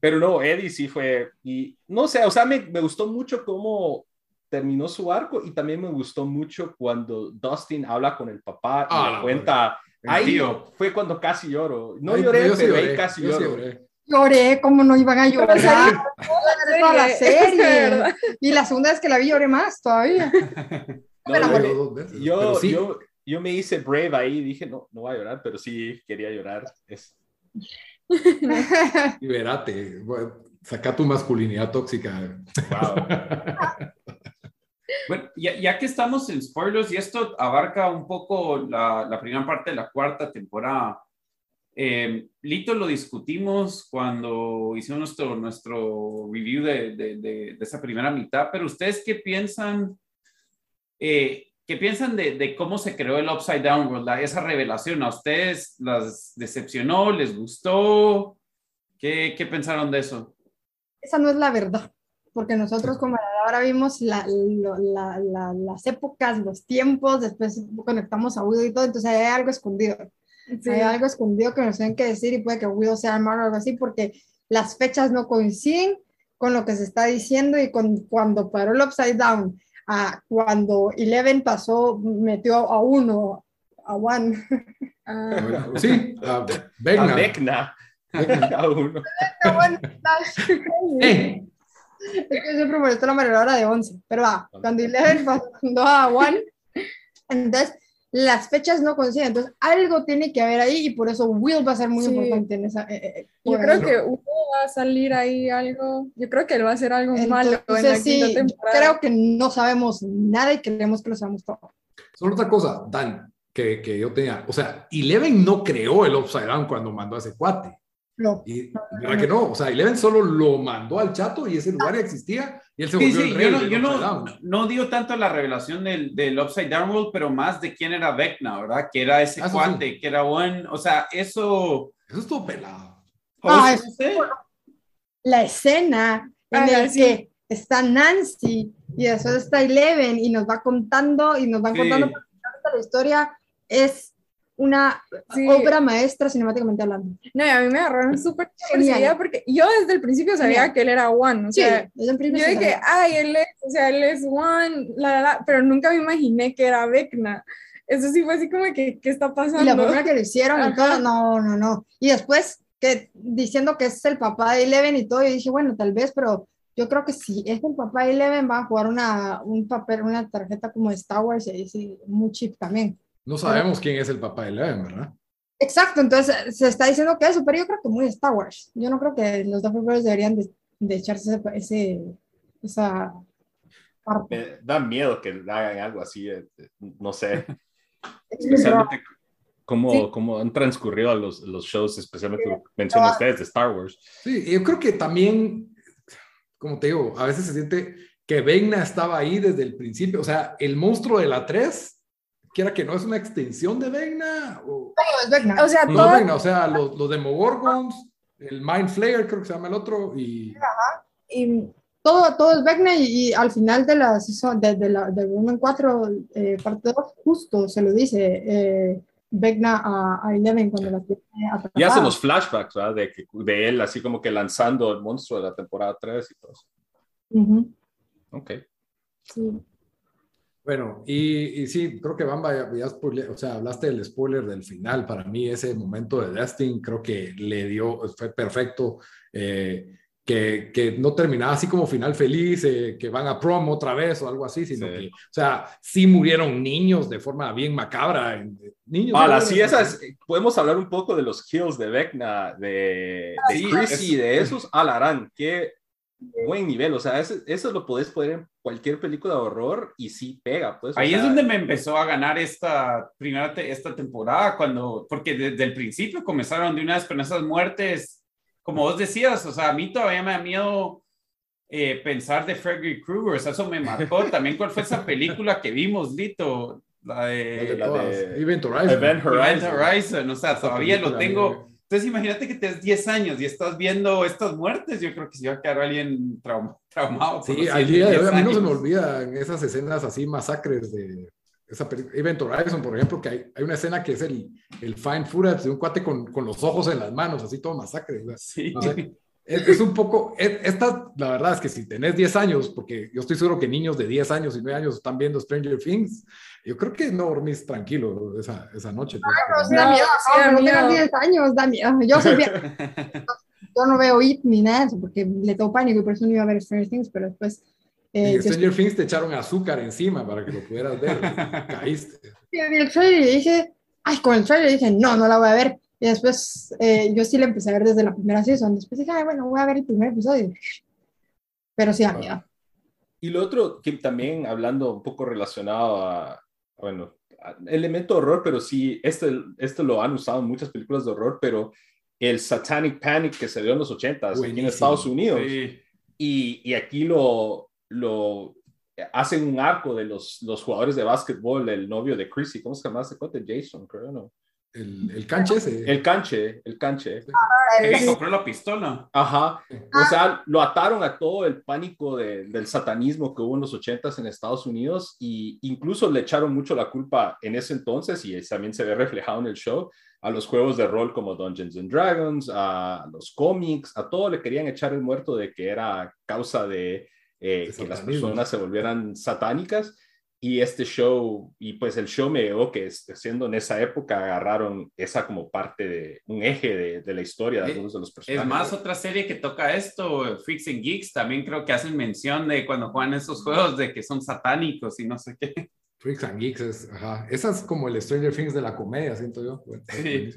[0.00, 4.04] Pero no, Eddie sí fue, y no sé, o sea, me, me gustó mucho cómo
[4.48, 8.94] terminó su arco y también me gustó mucho cuando Dustin habla con el papá y
[8.94, 10.66] Ah, le no, cuenta, ahí tío.
[10.76, 11.96] fue cuando casi lloro.
[12.00, 13.56] No Ay, lloré, yo sí pero ahí lloré, casi yo sí lloro.
[13.56, 13.80] lloré.
[14.08, 15.58] Lloré, como no iban a llorar.
[16.80, 18.14] Toda la serie.
[18.40, 20.30] Y la segunda vez que la vi lloré más todavía.
[21.28, 21.68] No, Me enamoré.
[21.70, 22.70] yo- yo, pero sí.
[22.70, 26.30] yo, yo me hice brave ahí, dije, no, no voy a llorar, pero sí quería
[26.30, 26.62] llorar.
[26.86, 27.16] Es,
[29.20, 30.26] Libérate, güey,
[30.62, 32.38] saca tu masculinidad tóxica.
[32.70, 33.06] wow.
[35.08, 39.44] Bueno, ya, ya que estamos en spoilers y esto abarca un poco la, la primera
[39.44, 41.00] parte de la cuarta temporada,
[41.78, 48.10] eh, Lito lo discutimos cuando hicimos nuestro, nuestro review de, de, de, de esa primera
[48.10, 49.98] mitad, pero ustedes qué piensan,
[50.98, 55.02] eh, qué piensan de, de cómo se creó el Upside Down World, la- esa revelación?
[55.02, 58.36] ¿A ustedes las decepcionó, les gustó?
[58.98, 60.34] ¿Qué, qué pensaron de eso?
[61.00, 61.90] Esa no es la verdad.
[62.32, 68.64] Porque nosotros como ahora vimos la- la- las épocas, los tiempos, después conectamos a Widow
[68.64, 69.96] y todo, entonces hay algo escondido.
[70.62, 70.70] Sí.
[70.70, 73.44] Hay algo escondido que nos tienen que decir y puede que Widow sea malo o
[73.46, 74.12] algo así, porque
[74.48, 75.98] las fechas no coinciden
[76.38, 80.90] con lo que se está diciendo y con cuando paró el Upside Down, a cuando
[80.96, 83.44] Eleven pasó, metió a uno,
[83.84, 84.36] a One.
[85.06, 86.46] Ah, Sí, a A
[86.78, 87.14] Vecna.
[87.14, 87.76] Vecna.
[88.12, 88.56] Vecna.
[88.56, 89.02] A uno.
[89.44, 90.18] A.
[91.00, 91.42] Eh,
[92.30, 96.42] Es que siempre molestó la mayoría de 11, pero va, cuando Eleven pasó a One,
[97.28, 97.78] entonces
[98.12, 101.72] las fechas no coinciden, entonces algo tiene que haber ahí y por eso Will va
[101.72, 102.14] a ser muy Sí.
[102.14, 102.82] importante en esa...
[102.84, 104.22] eh, eh, Yo creo que Hugo
[104.54, 106.06] va a salir ahí algo.
[106.14, 108.78] Yo creo que él va a hacer algo malo en la Entonces, sí, quinta temporada.
[108.78, 111.74] creo que no sabemos nada y creemos que lo sabemos todo.
[112.14, 114.44] Solo otra cosa, Dan, que, que yo tenía.
[114.48, 117.78] O sea, Eleven no creó el Upside Down cuando mandó a ese cuate.
[118.18, 118.42] No.
[118.46, 119.50] Y, ¿Verdad que no?
[119.50, 122.90] O sea, Eleven solo lo mandó al chato y ese lugar ya existía y él
[122.90, 125.84] se Sí, volvió sí, el rey yo, no, yo no, no dio tanto la revelación
[125.84, 128.86] del, del Upside Down World, pero más de quién era Vecna, ¿verdad?
[128.90, 131.92] Que era ese Ah, eso cuate, que era buen, o sea, eso...
[132.08, 133.02] Eso es todo pelado.
[133.42, 134.16] Ah, Host, no sé.
[135.24, 137.00] La escena en Ajá, la sí.
[137.00, 141.76] que está Nancy y después está Eleven y nos va contando y nos Sí.
[141.78, 142.10] contando
[142.74, 144.14] la historia es
[144.56, 145.02] una
[145.34, 145.46] Sí.
[145.48, 147.10] obra maestra cinemáticamente hablando.
[147.34, 149.16] No, y a mí me agarraron súper Genial.
[149.16, 150.72] porque yo desde el principio sabía Genial.
[150.72, 151.48] que él era One.
[151.48, 154.24] O sea, desde el yo principio se dije, ay, él es, o sea, él es
[154.24, 157.44] One, la, la, la, pero nunca me imaginé que era Vecna.
[157.86, 159.76] Eso sí fue así como que, ¿qué está Y la pasando?
[159.84, 160.74] forma que lo hicieron y Ajá.
[160.74, 161.86] todo, no, no, no.
[162.00, 165.76] Y después que diciendo que es el papá de Eleven y todo, yo dije, bueno,
[165.76, 168.86] tal vez, pero yo creo que si es el papá de Eleven va a jugar
[168.86, 172.98] una, un papel, una tarjeta como de Star Wars y ahí sí, muy chip también.
[173.26, 175.12] No sabemos quién es el papá de Eleven, ¿verdad?
[175.58, 178.70] Exacto, entonces se está diciendo que eso, pero yo creo que muy Star Wars.
[178.74, 182.00] Yo no creo que los Duffer Brothers deberían de, de echarse ese, ese-
[182.62, 183.12] esa
[184.04, 184.36] parte.
[184.36, 186.46] Me da miedo que hagan algo así, eh,
[186.78, 187.44] no sé.
[188.30, 189.02] Especialmente
[189.64, 193.98] cómo, han transcurrido los, los shows, especialmente lo que mencionan ustedes de Star Wars.
[194.22, 195.74] Sí, yo creo que también,
[196.58, 200.20] como te digo, a veces se siente que Vegna estaba ahí desde el principio.
[200.20, 201.95] O sea, el monstruo de la 3,
[202.56, 204.62] quiera que no es una extensión de Vegna.
[204.66, 205.62] O, es Vegna.
[205.62, 209.40] O sea, no todo, es Vegna, o sea, los, los Demogorgons, el Mind Flayer, creo
[209.40, 210.56] que se llama el otro, y
[211.28, 211.68] y
[212.00, 215.26] todo, todo es Vecna y, y al final de la season, de, de la, de
[215.26, 220.70] 1 en 4, eh, parte 2, justo se lo dice eh, Vecna a, a Eleven
[220.70, 221.72] cuando la tiene atrapada.
[221.74, 222.94] Y hacen los flashbacks, ¿verdad?
[222.94, 226.52] De, de él así como que lanzando el monstruo de la temporada 3 y todo
[226.52, 226.64] eso.
[227.28, 227.70] Ujú,
[228.30, 228.52] Ok.
[229.24, 229.60] sí.
[230.66, 232.86] Bueno, y, y sí, creo que Bamba, ya,
[233.30, 235.06] o sea, hablaste del spoiler del final.
[235.06, 238.98] Para mí, ese momento de Destin creo que le dio, fue perfecto.
[239.32, 239.86] eh,
[240.24, 244.20] que, que no terminaba así como final feliz, eh, que van a prom otra vez
[244.22, 244.92] o algo así, sino Sí.
[244.92, 248.34] que, o sea, sí murieron niños de forma bien macabra.
[248.34, 249.12] en- Niños.
[249.12, 249.40] ¿no?
[249.40, 254.14] sí, esas, podemos hablar un poco de los kills de Vecna, de, de Sí, Chrissy,
[254.14, 254.68] es- de esos.
[254.72, 255.74] Alarán, qué
[256.18, 256.94] buen nivel.
[256.94, 260.80] O sea, eso lo podés poner en cualquier película de horror y sí pega.
[260.80, 265.06] Pues, o Ahí es donde me empezó a ganar esta primera te- esta temporada, cuando,
[265.08, 268.22] porque desde el principio comenzaron de una vez con esas muertes,
[268.62, 271.02] como vos decías, o sea, a mí todavía me da miedo
[271.68, 274.24] eh, pensar de Frederick Krueger, o sea, eso me marcó.
[274.30, 276.82] También, ¿cuál fue esa película que vimos, Lito?
[277.04, 278.04] La De de la todas.
[278.06, 278.90] de- Event Horizon.
[278.90, 279.26] Event Event
[279.62, 279.74] Horizon.
[279.74, 281.68] Horizon, o sea, todavía lo tengo.
[281.88, 285.48] Entonces, imagínate que tienes 10 años y estás viendo estas muertes, yo creo que se
[285.48, 287.42] va a quedar alguien traum- traumado.
[287.42, 290.26] Sí, al día de hoy 10 a mí no se me olvidan esas escenas así,
[290.26, 291.28] masacres de
[291.68, 291.88] esa.
[292.14, 294.48] Event Horizon, por ejemplo, que hay, hay una escena que es el,
[294.80, 297.76] el fine footage de un cuate con, con los ojos en las manos, así todo
[297.76, 298.20] masacre.
[298.24, 298.72] sea, Sí.
[298.74, 299.12] no sé.
[299.46, 303.10] Es, es un poco, es- esta, la verdad es que si tenés 10 años, porque
[303.14, 306.24] yo estoy seguro que niños de 10 años y 9 años están viendo Stranger Things,
[306.64, 309.20] yo creo que no dormís tranquilo esa, esa noche.
[309.22, 310.88] pues, sí da miedo, sí no, da miedo.
[310.88, 311.98] 10 años, da miedo.
[312.06, 312.50] Yo soy bien.
[313.76, 316.24] Yo no veo IT ni nada de eso porque le tengo pánico y por eso
[316.24, 317.62] no iba a ver Stranger Things, pero después.
[318.12, 321.18] Eh, yo Stranger Things te echaron azúcar encima para que lo pudieras ver.
[321.18, 322.18] y caíste.
[322.50, 323.72] vi el trailer y dije,
[324.04, 325.78] ay, con el trailer dije, no, no la voy a ver.
[325.98, 328.74] Y después eh, yo sí la empecé a ver desde la primera season.
[328.74, 330.52] Después dije, ay, bueno, voy a ver el primer episodio.
[331.74, 332.44] Pero sí da miedo.
[333.20, 336.40] Y lo otro que también hablando un poco relacionado a,
[336.76, 341.12] bueno, a- elemento horror, pero sí, este, esto lo han usado en muchas películas de
[341.12, 341.72] horror, pero
[342.20, 344.66] el Satanic Panic que se dio en los 80 aquí en.
[344.66, 345.40] Estados Unidos.
[345.46, 345.78] Sí.
[346.18, 348.54] Y, y aquí lo, lo
[349.12, 352.88] hacen un arco de los, los jugadores de básquetbol, el novio de Chrissy, ¿cómo se
[352.88, 353.44] llama ese cuate?
[353.46, 354.32] Jason, creo, ¿no?
[354.76, 355.90] El, el canche ese.
[355.90, 357.20] El canche, el canche.
[357.80, 359.08] Que compró la pistola.
[359.12, 359.62] Ajá.
[359.70, 363.74] O sea, lo ataron a todo el pánico de- del satanismo que hubo en los
[363.74, 368.40] ochentas en Estados Unidos y incluso le echaron mucho la culpa en ese entonces y
[368.46, 369.90] también se ve reflejado en el show
[370.22, 374.40] a los juegos de rol como Dungeons and Dragons, a los cómics, a todo le
[374.42, 377.08] querían echar el muerto de que era causa de
[377.38, 379.94] eh, De que las personas se volvieran satánicas.
[380.38, 384.18] Y este show, y pues el show me llegó que este, siendo en esa época
[384.22, 388.00] agarraron esa como parte de un eje de, de la historia de Eh, algunos de
[388.00, 388.42] los personajes.
[388.44, 392.46] Es más, otra serie que toca esto, Freaks and Geeks, también creo que hacen mención
[392.48, 395.70] de cuando juegan esos juegos de que son satánicos y no sé qué.
[395.98, 397.26] Freaks and Geeks es, ajá.
[397.30, 399.62] Esa es como el Stranger Things de la comedia, siento yo.
[399.66, 400.34] Bueno, Sí.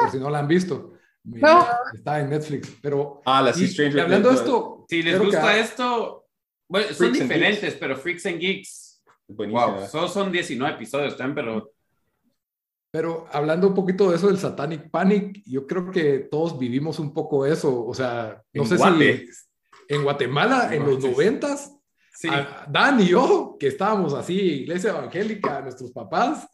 [0.00, 0.94] Por si no la han visto.
[1.22, 1.64] No.
[1.94, 2.76] Está en Netflix.
[2.82, 6.26] Pero Ah, la Stranger y hablando de Things, esto, Si les que gusta ha- esto,
[6.68, 8.87] bueno, son diferentes, pero Freaks and Geeks,
[9.28, 9.66] Buenísima.
[9.66, 11.72] wow, solo son 19 episodios también, pero
[12.90, 17.12] Pero hablando un poquito de eso del Satanic Panic, yo creo que todos vivimos un
[17.12, 17.84] poco eso.
[17.86, 19.26] O sea, no En sé Guate.
[19.26, 19.48] si
[19.88, 21.74] en Guatemala, en los noventas,
[22.12, 22.28] sí.
[22.68, 26.46] Dan y yo, que estábamos así, iglesia evangélica, nuestros papás,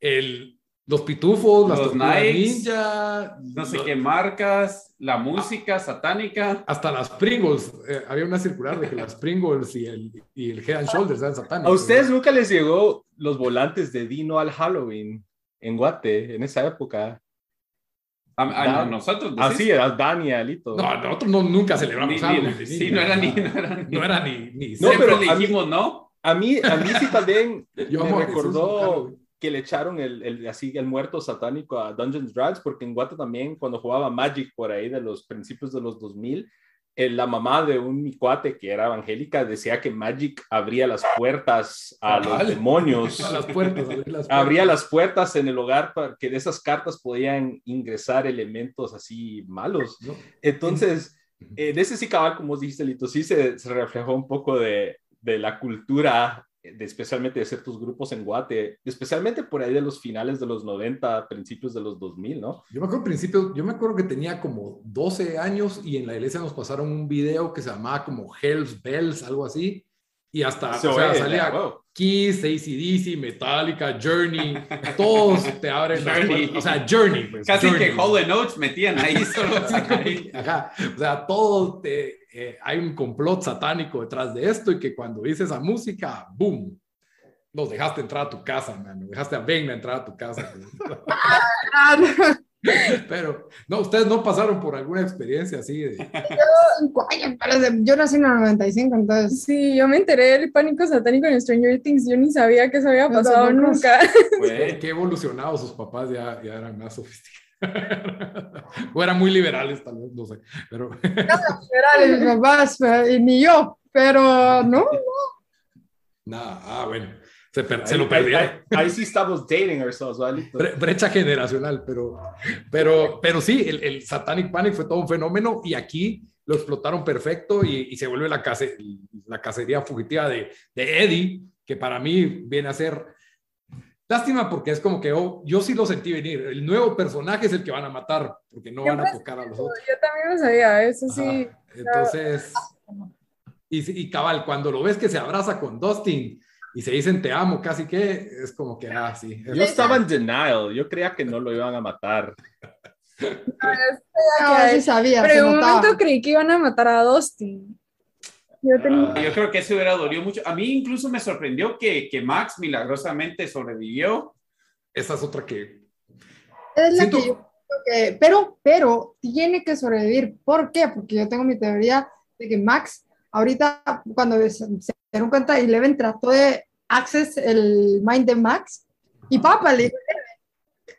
[0.00, 6.62] el, los pitufos, las Los Nikes, ninja, no sé lo- qué marcas, la música satánica.
[6.66, 7.72] hasta las Pringles.
[7.88, 11.22] eh, había una circular de que las Pringles y el, y el Head and Shoulders
[11.22, 11.70] eran satánicos.
[11.70, 15.24] ¿A ustedes nunca les llegó los volantes de Dino al Halloween
[15.60, 17.18] en Guate en esa época?
[18.36, 19.32] A, a- a nosotros.
[19.38, 19.64] Ah, decís.
[19.66, 20.74] sí, era Dani y Alito.
[20.76, 22.58] No, nosotros no, nunca celebramos Ni- ni- Halloween.
[22.58, 24.38] de sí, no era ni- no era ni- No era ni...
[24.52, 26.10] ni No, Siempre pero le a mí- dijimos no.
[26.22, 29.14] A mí, a mí sí también Yo me recordó.
[29.44, 33.14] Que le echaron el, el- así el muerto satánico a Dungeons Dragons, porque en Guate
[33.14, 36.50] también, cuando jugaba Magic por ahí de los principios de los 2000,
[36.96, 41.04] eh, la mamá de un mi cuate que era evangélica decía que Magic abría las
[41.16, 42.54] puertas a los Vale.
[42.54, 43.20] demonios.
[43.28, 46.60] A las puertas, abrir las abría las puertas en el hogar para que de esas
[46.62, 49.98] cartas podían ingresar elementos así malos.
[50.00, 50.14] ¿no?
[50.40, 51.14] Entonces,
[51.56, 55.38] en ese sí cabal, como dijiste, Lito, sí se, se reflejó un poco de, de
[55.38, 60.46] la cultura especialmente de ciertos grupos en Guate, especialmente por ahí de los finales de
[60.46, 62.64] los 90, principios de los 2000, ¿no?
[62.70, 66.14] Yo me acuerdo principio, yo me acuerdo que tenía como 12 años y en la
[66.14, 69.84] iglesia nos pasaron un video que se llamaba como Hell's Bells, algo así,
[70.32, 71.52] y hasta o sea, salía
[71.92, 74.58] Kiss, ACDC, Metallica, Journey,
[74.96, 76.52] todos te abren Journey.
[76.56, 77.28] o sea, Journey.
[77.28, 79.58] Pues, Casi que Hollow Notes metían ahí solo.
[80.34, 80.72] Ajá.
[80.92, 85.22] O sea, todo te, eh, hay un complot satánico detrás de esto y que cuando
[85.22, 86.76] dices esa música, ¡boom!
[87.52, 89.08] Los dejaste entrar a tu casa, man.
[89.08, 90.52] Dejaste a Venga entrar a tu casa.
[93.08, 95.96] Pero, no, ustedes no pasaron por alguna experiencia así de...
[97.82, 99.42] Yo, nací en el 95, entonces...
[99.44, 102.88] Sí, yo me enteré del pánico satánico en Stranger Things, yo ni sabía que eso
[102.88, 104.00] había pasado nunca.
[104.38, 107.43] Pues, qué evolucionado sus papás, ya, ya eran más sofisticados.
[108.94, 110.40] o eran muy liberales, tal vez, no sé.
[110.70, 110.90] Pero...
[111.02, 112.78] no, liberales mis papás,
[113.10, 114.86] y ni yo, pero no, no.
[116.26, 117.14] Nada, ah, bueno.
[117.52, 118.64] Se, lo perdieron.
[118.70, 120.50] Ahí, sí estamos dating ourselves, ¿vale?
[120.78, 122.18] brecha generacional, pero,
[122.68, 127.04] pero, pero sí, el, el, Satanic Panic fue todo un fenómeno y aquí lo explotaron
[127.04, 128.76] perfecto y, y se vuelve la, case,
[129.26, 133.13] la cacería fugitiva de, de, Eddie, que para mí viene a ser
[134.08, 136.40] lástima porque es como que oh, yo sí lo sentí venir.
[136.46, 139.46] El nuevo personaje es el que van a matar porque no van a tocar a
[139.46, 139.78] los otros.
[139.86, 141.48] Yo también lo sabía, eso sí.
[141.74, 142.52] Entonces,
[143.68, 146.40] y, y cabal, cuando lo ves que se abraza con Dustin
[146.74, 149.42] y se dicen te amo, casi que es como que, ah, sí.
[149.46, 152.34] Yo estaba en denial, yo creía que no lo iban a matar.
[153.20, 155.22] No, sí sabía.
[155.22, 157.78] Pero en un momento creí que iban a matar a Dustin.
[158.64, 158.76] Yo,
[159.14, 160.40] ah, yo, creo que eso hubiera dolido mucho.
[160.44, 164.34] A mí incluso me sorprendió que, que Max milagrosamente sobrevivió.
[164.92, 165.82] Esa es otra que...
[166.74, 167.54] Es la que yo
[167.84, 170.36] que, pero, pero tiene que sobrevivir.
[170.44, 170.88] ¿Por qué?
[170.88, 172.08] Porque yo tengo mi teoría
[172.38, 173.82] de que Max, ahorita
[174.14, 174.66] cuando se
[175.12, 178.86] dieron cuenta, y Leven trató de access el mind de Max,
[179.28, 179.96] y Papa le dijo,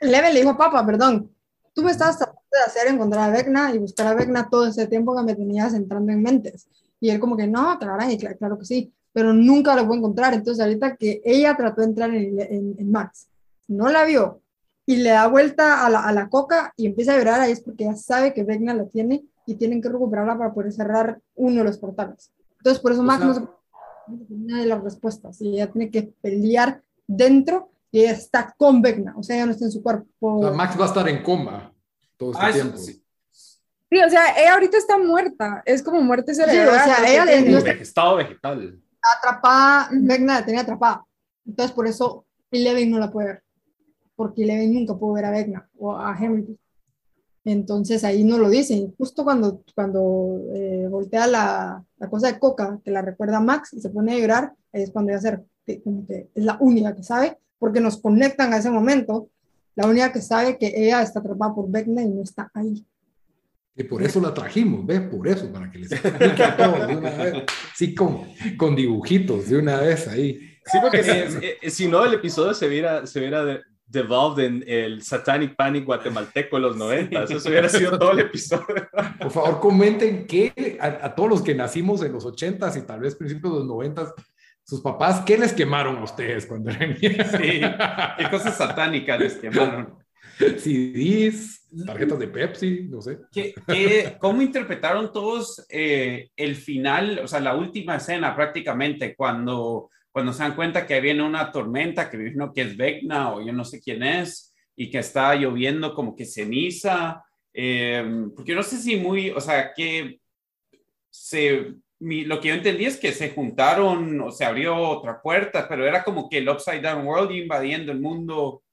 [0.01, 1.31] Leven le dijo a Papa, perdón,
[1.73, 4.87] tú me estabas tratando de hacer encontrar a Vecna y buscar a Vecna todo ese
[4.87, 6.67] tiempo que me tenías entrando en mentes.
[7.05, 10.33] Y él como que, no, claro, y claro, que sí, pero nunca lo puedo encontrar.
[10.33, 13.27] Entonces ahorita que ella trató de entrar en, en, Max,
[13.67, 14.41] no la vio,
[14.87, 17.61] y le da vuelta a la, a la, coca y empieza a llorar, ahí es
[17.61, 21.59] porque ya sabe que Vecna la tiene y tienen que recuperarla para poder cerrar uno
[21.59, 22.31] de los portales.
[22.57, 23.41] Entonces, por eso Max no se
[24.07, 29.13] una de las respuestas y ella tiene que pelear dentro y ella está con Vecna,
[29.15, 30.51] o sea, ella no está en su cuerpo.
[30.53, 31.71] Max va a estar en coma
[32.17, 32.77] todo este ah, tiempo.
[32.77, 33.04] Sí.
[33.91, 36.79] O sea, ella ahorita está muerta, es como muerte cerebral.
[36.83, 38.81] Sí, o sea, ella en estado vegetal.
[39.17, 41.05] Atrapada, Vecna la tenía atrapada.
[41.45, 43.43] Entonces, por eso Eleven no la puede ver,
[44.15, 46.57] porque Eleven nunca pudo ver a Vecna o a Henry.
[47.45, 48.93] Entonces ahí no lo dicen.
[48.97, 53.71] Justo cuando, cuando eh, voltea la, la, cosa de Coca, que la recuerda a Max
[53.73, 55.43] y se pone a llorar, ahí es cuando ella ser,
[55.83, 59.29] como que es la única que sabe, porque nos conectan a ese momento,
[59.75, 62.83] la única que sabe que ella está atrapada por Vecna y no está ahí.
[63.77, 65.01] Y por eso la trajimos, ¿ves?
[65.01, 67.43] Por eso, para que les explique a todos de una vez.
[67.75, 68.21] Sí, con,
[68.55, 70.39] con dibujitos de una vez ahí.
[70.65, 71.03] Sí, porque
[71.61, 76.57] si, si, no, el episodio se viera, se viera devolved en el Satanic Panic guatemalteco
[76.57, 77.23] en los 90.
[77.23, 78.87] Eso hubiera sido todo el episodio.
[79.19, 83.15] Por favor, comenten que a, todos los que nacimos en los 80s y tal vez
[83.15, 84.13] principios de los 90s,
[84.63, 87.27] sus papás, ¿qué les quemaron a ustedes cuando eran niños?
[87.37, 87.61] Sí,
[88.17, 90.04] qué cosas satánicas les quemaron.
[90.57, 93.19] CDs, tarjetas de Pepsi, no sé.
[93.31, 93.55] ¿Qué,
[94.19, 100.43] cómo interpretaron todos eh, el final, o sea, la última escena prácticamente, cuando cuando se
[100.43, 103.81] dan cuenta que viene una tormenta, que vino que es Vecna o yo no sé
[103.81, 107.21] quién es, y que está lloviendo como que ceniza,
[107.53, 108.01] eh,
[108.33, 110.21] porque no sé si muy, o sea, que
[111.09, 115.85] se, lo que yo entendí es que se juntaron o se abrió otra puerta, pero
[115.85, 118.63] era como que el Upside Down World invadiendo el mundo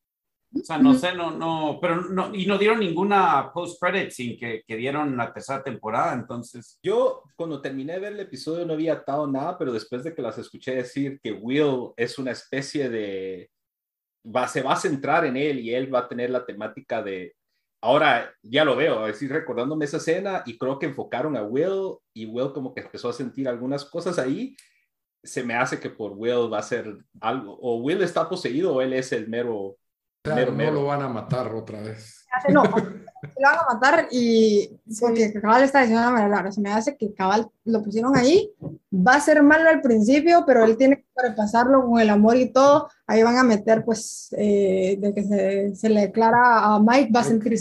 [0.55, 4.63] o sea, no sé, no, no, pero no, y no dieron ninguna post-credit sin que,
[4.67, 6.79] que, dieron la tercera temporada, entonces.
[6.83, 10.21] Yo, cuando terminé de ver el episodio, no había atado nada, pero después de que
[10.21, 13.51] las escuché decir que Will es una especie de.
[14.25, 17.35] Va, se va a centrar en él y él va a tener la temática de.
[17.81, 21.97] Ahora ya lo veo, es decir, recordándome esa escena y creo que enfocaron a Will
[22.15, 24.55] y Will como que empezó a sentir algunas cosas ahí.
[25.25, 28.83] Se me hace que por Will va a ser algo, o Will está poseído o
[28.83, 29.77] él es el mero
[30.25, 32.19] no lo van a matar otra vez.
[32.49, 36.97] No, lo van a matar y porque Cabal está diciendo una manera, se me hace
[36.97, 38.51] que Cabal lo pusieron ahí,
[38.91, 42.51] va a ser malo al principio, pero él tiene que repasarlo con el amor y
[42.51, 47.13] todo, ahí van a meter pues eh, de que se, se, le declara a Mike,
[47.15, 47.55] va a sentir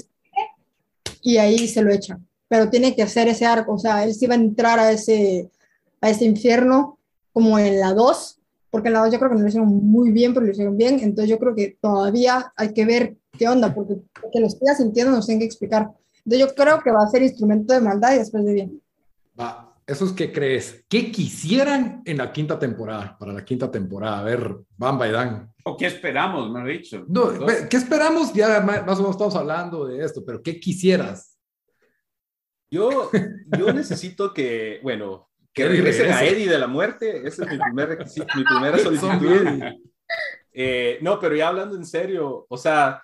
[1.22, 4.26] y ahí se lo echan, pero tiene que hacer ese arco, o sea, él sí
[4.26, 5.52] va a entrar a ese,
[6.00, 6.98] a ese infierno
[7.34, 8.41] como en la 2,
[8.72, 10.78] porque en la 2 yo creo que no lo hicieron muy bien, pero lo hicieron
[10.78, 13.98] bien, entonces yo creo que todavía hay que ver qué onda, porque
[14.32, 15.92] que lo estoy sintiendo nos tienen que explicar.
[16.26, 18.82] Entonces yo creo que va a ser instrumento de maldad y después de bien.
[19.40, 20.86] Va, ¿eso es qué crees?
[20.88, 24.20] ¿Qué quisieran en la quinta temporada, para la quinta temporada?
[24.20, 25.52] A ver, Bamba y Dan.
[25.66, 27.06] ¿O qué esperamos, me lo he dicho?
[27.08, 27.30] No,
[27.70, 28.34] ¿qué esperamos?
[28.34, 31.38] Ya más o menos estamos hablando de esto, pero ¿qué quisieras?
[32.72, 33.12] Yo,
[33.58, 37.28] yo necesito que, bueno, que regresen a Eddie de la muerte.
[37.28, 39.48] Ese es mi primer requisito, mi primera solicitud.
[40.54, 43.02] Eh, no, pero ya hablando en serio, o sea,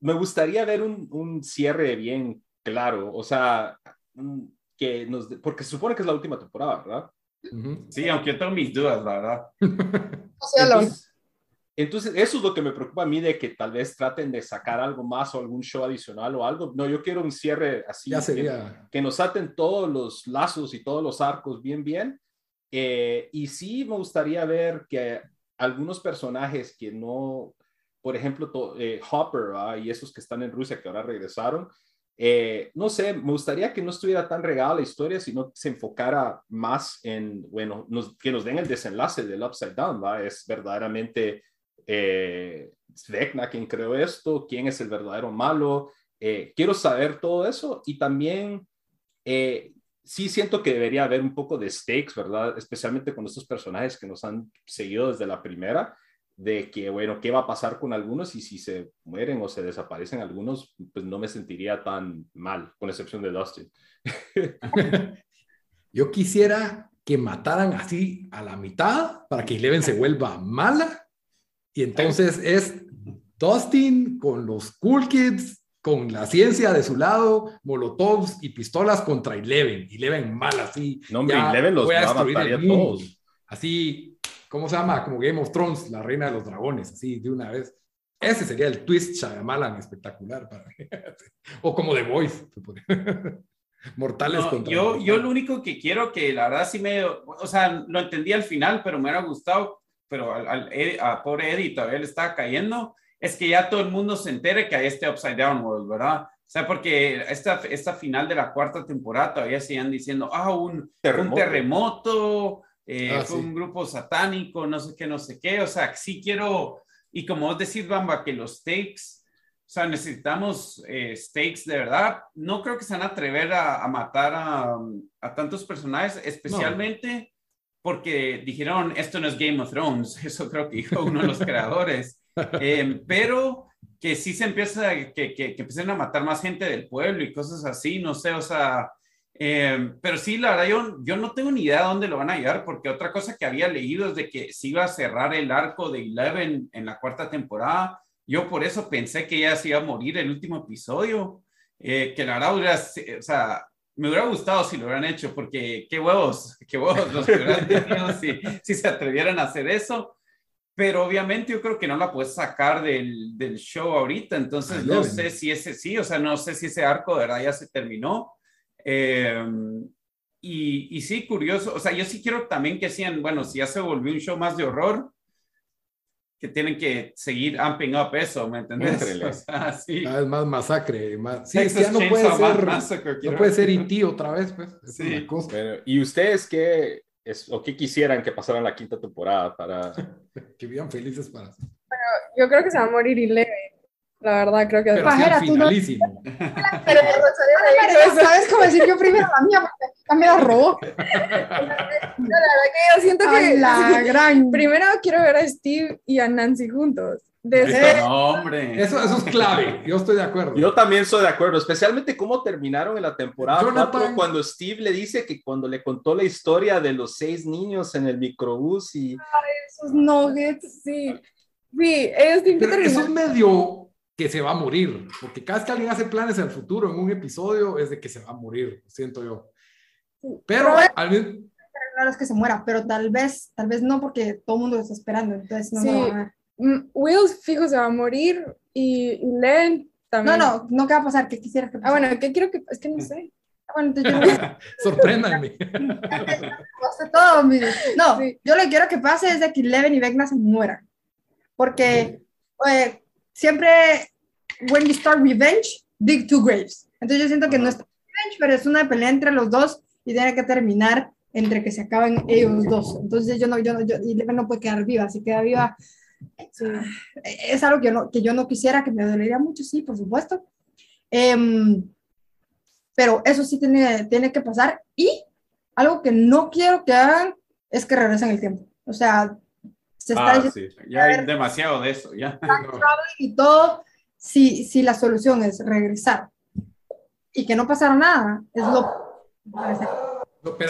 [0.00, 3.78] me gustaría ver un, un cierre bien claro, o sea,
[4.76, 7.10] que nos, porque se supone que es la última temporada, ¿verdad?
[7.90, 9.46] Sí, aunque yo tengo mis dudas, la verdad.
[10.56, 11.05] entonces,
[11.78, 14.40] entonces, eso es lo que me preocupa a mí de que tal vez traten de
[14.40, 16.72] sacar algo más o algún show adicional o algo.
[16.74, 18.10] No, yo quiero un cierre así.
[18.10, 18.88] Ya sería.
[18.90, 22.18] Que, nos aten todos los lazos y todos los arcos bien, bien.
[22.70, 25.20] Eh, y sí me gustaría ver que
[25.58, 27.54] algunos personajes que no,
[28.00, 31.68] por ejemplo, eh, Hopper y esos que están en Rusia que ahora regresaron,
[32.18, 35.68] eh, no sé, me gustaría que no estuviera tan regada la historia, sino que se
[35.68, 37.86] enfocara más en, bueno,
[38.18, 40.22] que nos den el desenlace del Upside Down, ¿va?
[40.22, 41.44] Es verdaderamente
[41.86, 42.70] eh,
[43.08, 45.92] Vecna quien creó esto, quién es el verdadero malo.
[46.18, 48.66] Eh, quiero saber todo eso y también
[49.24, 49.72] eh,
[50.02, 52.56] sí siento que debería haber un poco de stakes, ¿verdad?
[52.56, 55.96] Especialmente con estos personajes que nos han seguido desde la primera,
[56.36, 58.34] de que, bueno, ¿qué va a pasar con algunos?
[58.34, 62.88] Y si se mueren o se desaparecen algunos, pues no me sentiría tan mal, con
[62.88, 63.70] excepción de Dustin.
[65.92, 71.05] Yo quisiera que mataran así a la mitad para que Eleven se vuelva mala.
[71.76, 72.74] Y entonces es
[73.38, 79.36] Dustin con los Cool Kids, con la ciencia de su lado, molotovs y pistolas contra
[79.36, 79.86] Eleven.
[79.90, 81.02] Eleven mal así.
[81.10, 83.22] No, hombre, Eleven los va a matar a todos.
[83.46, 84.18] Así
[84.48, 85.04] ¿cómo se llama?
[85.04, 87.76] Como Game of Thrones, la reina de los dragones, así de una vez.
[88.18, 90.64] Ese sería el twist Shyamalan espectacular para
[91.60, 92.46] O como The Voice.
[93.96, 97.84] Mortales contra yo, yo lo único que quiero que la verdad sí me, o sea,
[97.86, 101.98] lo entendí al final, pero me hubiera gustado, pero al, al a pobre Eddie todavía
[101.98, 105.36] le estaba cayendo, es que ya todo el mundo se entere que hay este Upside
[105.36, 106.22] Down World, ¿verdad?
[106.22, 110.92] O sea, porque esta, esta final de la cuarta temporada todavía siguen diciendo, ah, un
[111.00, 112.62] terremoto, un terremoto.
[112.86, 116.20] eh, ah, fue un grupo satánico, no sé qué, no sé qué, o sea, sí
[116.22, 119.24] quiero, y como vos decís, Bamba, que los stakes,
[119.66, 123.86] o sea, necesitamos eh, stakes de verdad, no creo que se van a atrever a,
[123.88, 124.76] matar a,
[125.20, 127.34] a, tantos personajes, especialmente
[127.86, 131.38] porque dijeron, esto no es Game of Thrones, eso creo que dijo uno de los
[131.38, 132.20] creadores,
[132.54, 133.68] em, pero
[134.00, 137.32] que sí se empieza, que, que, que empiecen a matar más gente del pueblo y
[137.32, 138.90] cosas así, no sé, o sea,
[139.34, 142.30] eh, pero sí, la verdad, yo, yo no tengo ni idea de dónde lo van
[142.30, 145.32] a llevar, porque otra cosa que había leído es de que se iba a cerrar
[145.32, 148.00] el arco de Eleven en la cuarta temporada.
[148.26, 151.44] Yo por eso pensé que ya se iba a morir el último episodio,
[151.78, 152.80] eh, que la verdad
[153.18, 153.64] o sea,
[153.96, 157.66] me hubiera gustado si lo hubieran hecho, porque qué huevos, qué huevos los que hubieran
[157.68, 160.16] tenido si, si se atrevieran a hacer eso.
[160.74, 165.02] Pero obviamente yo creo que no la puedes sacar del, del show ahorita, entonces no
[165.02, 167.68] sé si ese sí, o sea, no sé si ese arco de verdad ya se
[167.68, 168.36] terminó
[168.88, 169.84] Em,
[170.40, 173.66] y, y, sí, curioso, o sea, yo sí quiero también que sean, bueno, si ya
[173.66, 175.12] se volvió un show más de horror,
[176.38, 179.20] que tienen que seguir amping up eso, ¿me entiendes?
[179.24, 180.04] O sea, sí.
[180.04, 181.16] Cada vez más masacre.
[181.16, 181.50] Más...
[181.50, 182.24] Sí, ya no puede
[182.80, 184.76] ser, no puede ser IT otra vez, pues.
[184.84, 185.26] sí.
[185.86, 189.92] ¿Y ustedes qué, es, o qué quisieran que pasara en la quinta temporada para...
[190.58, 191.46] que vivan felices para...
[191.46, 192.04] Bueno,
[192.36, 193.65] yo creo que se va a morir y leve.
[194.26, 195.68] La verdad, creo que pero Pajera, tú no.
[196.84, 197.00] pero,
[198.20, 199.60] ¿sabes cómo decir yo primero la mía?
[199.60, 200.80] Porque me la robó.
[200.82, 204.50] la verdad que yo siento que la gran...
[204.50, 207.22] primero quiero ver a Steve y a Nancy juntos.
[207.40, 208.00] Desde...
[208.00, 208.82] No, hombre.
[208.82, 209.84] Eso, eso es clave.
[209.86, 210.56] Yo estoy de acuerdo.
[210.56, 214.16] Yo también estoy de acuerdo, especialmente cómo terminaron en la temporada Jonathan...
[214.16, 218.08] cuando Steve le dice que cuando le contó la historia de los seis niños en
[218.08, 219.12] el microbús y.
[219.12, 221.14] Ay, esos nuggets, sí.
[221.78, 223.85] Sí, ellos que Eso es medio
[224.16, 226.90] que se va a morir, porque cada vez que alguien hace planes en el futuro,
[226.90, 229.50] en un episodio, es de que se va a morir, siento yo.
[230.46, 231.50] Pero, al mismo
[232.04, 234.76] no es que se muera, pero tal vez, tal vez no, porque todo el mundo
[234.76, 236.12] lo está esperando, entonces no sí.
[236.58, 240.38] Mm, Will fijo se va a morir y, y Len también.
[240.38, 241.28] No, no, no, ¿qué va a pasar?
[241.28, 242.62] ¿Qué quisiera que Ah, bueno, ¿qué quiero que.?
[242.70, 243.32] Es que no sé.
[243.68, 244.56] Ah, bueno, entonces yo...
[244.90, 245.56] Sorpréndanme.
[247.12, 250.36] todo, No, yo lo que quiero que pase es de que Leven y Vecna se
[250.36, 250.88] mueran.
[251.56, 252.22] Porque,
[252.68, 253.02] eh,
[253.36, 253.68] siempre,
[254.70, 256.88] when you start revenge, dig two graves.
[257.00, 260.14] Entonces yo siento que no es revenge, pero es una pelea entre los dos y
[260.14, 262.98] tiene que terminar entre que se acaben ellos dos.
[262.98, 265.76] Entonces yo no, yo no, yo, Eleven no puede quedar viva, si queda viva,
[267.22, 269.98] es algo que yo, no, que yo no quisiera, que me dolería mucho, sí, por
[269.98, 270.42] supuesto.
[271.10, 271.86] Em,
[272.94, 274.80] pero eso sí tiene, tiene que pasar.
[274.96, 275.24] Y
[275.74, 277.34] algo que no quiero que hagan
[277.70, 278.66] es que regresen el tiempo.
[278.86, 279.36] O sea,
[280.06, 280.68] se está ah, sí.
[280.88, 282.38] Ya hay demasiado de eso, ya.
[283.18, 283.82] Y todo,
[284.16, 286.28] si, si la solución es regresar
[287.32, 288.88] y que no pasara nada, es lo...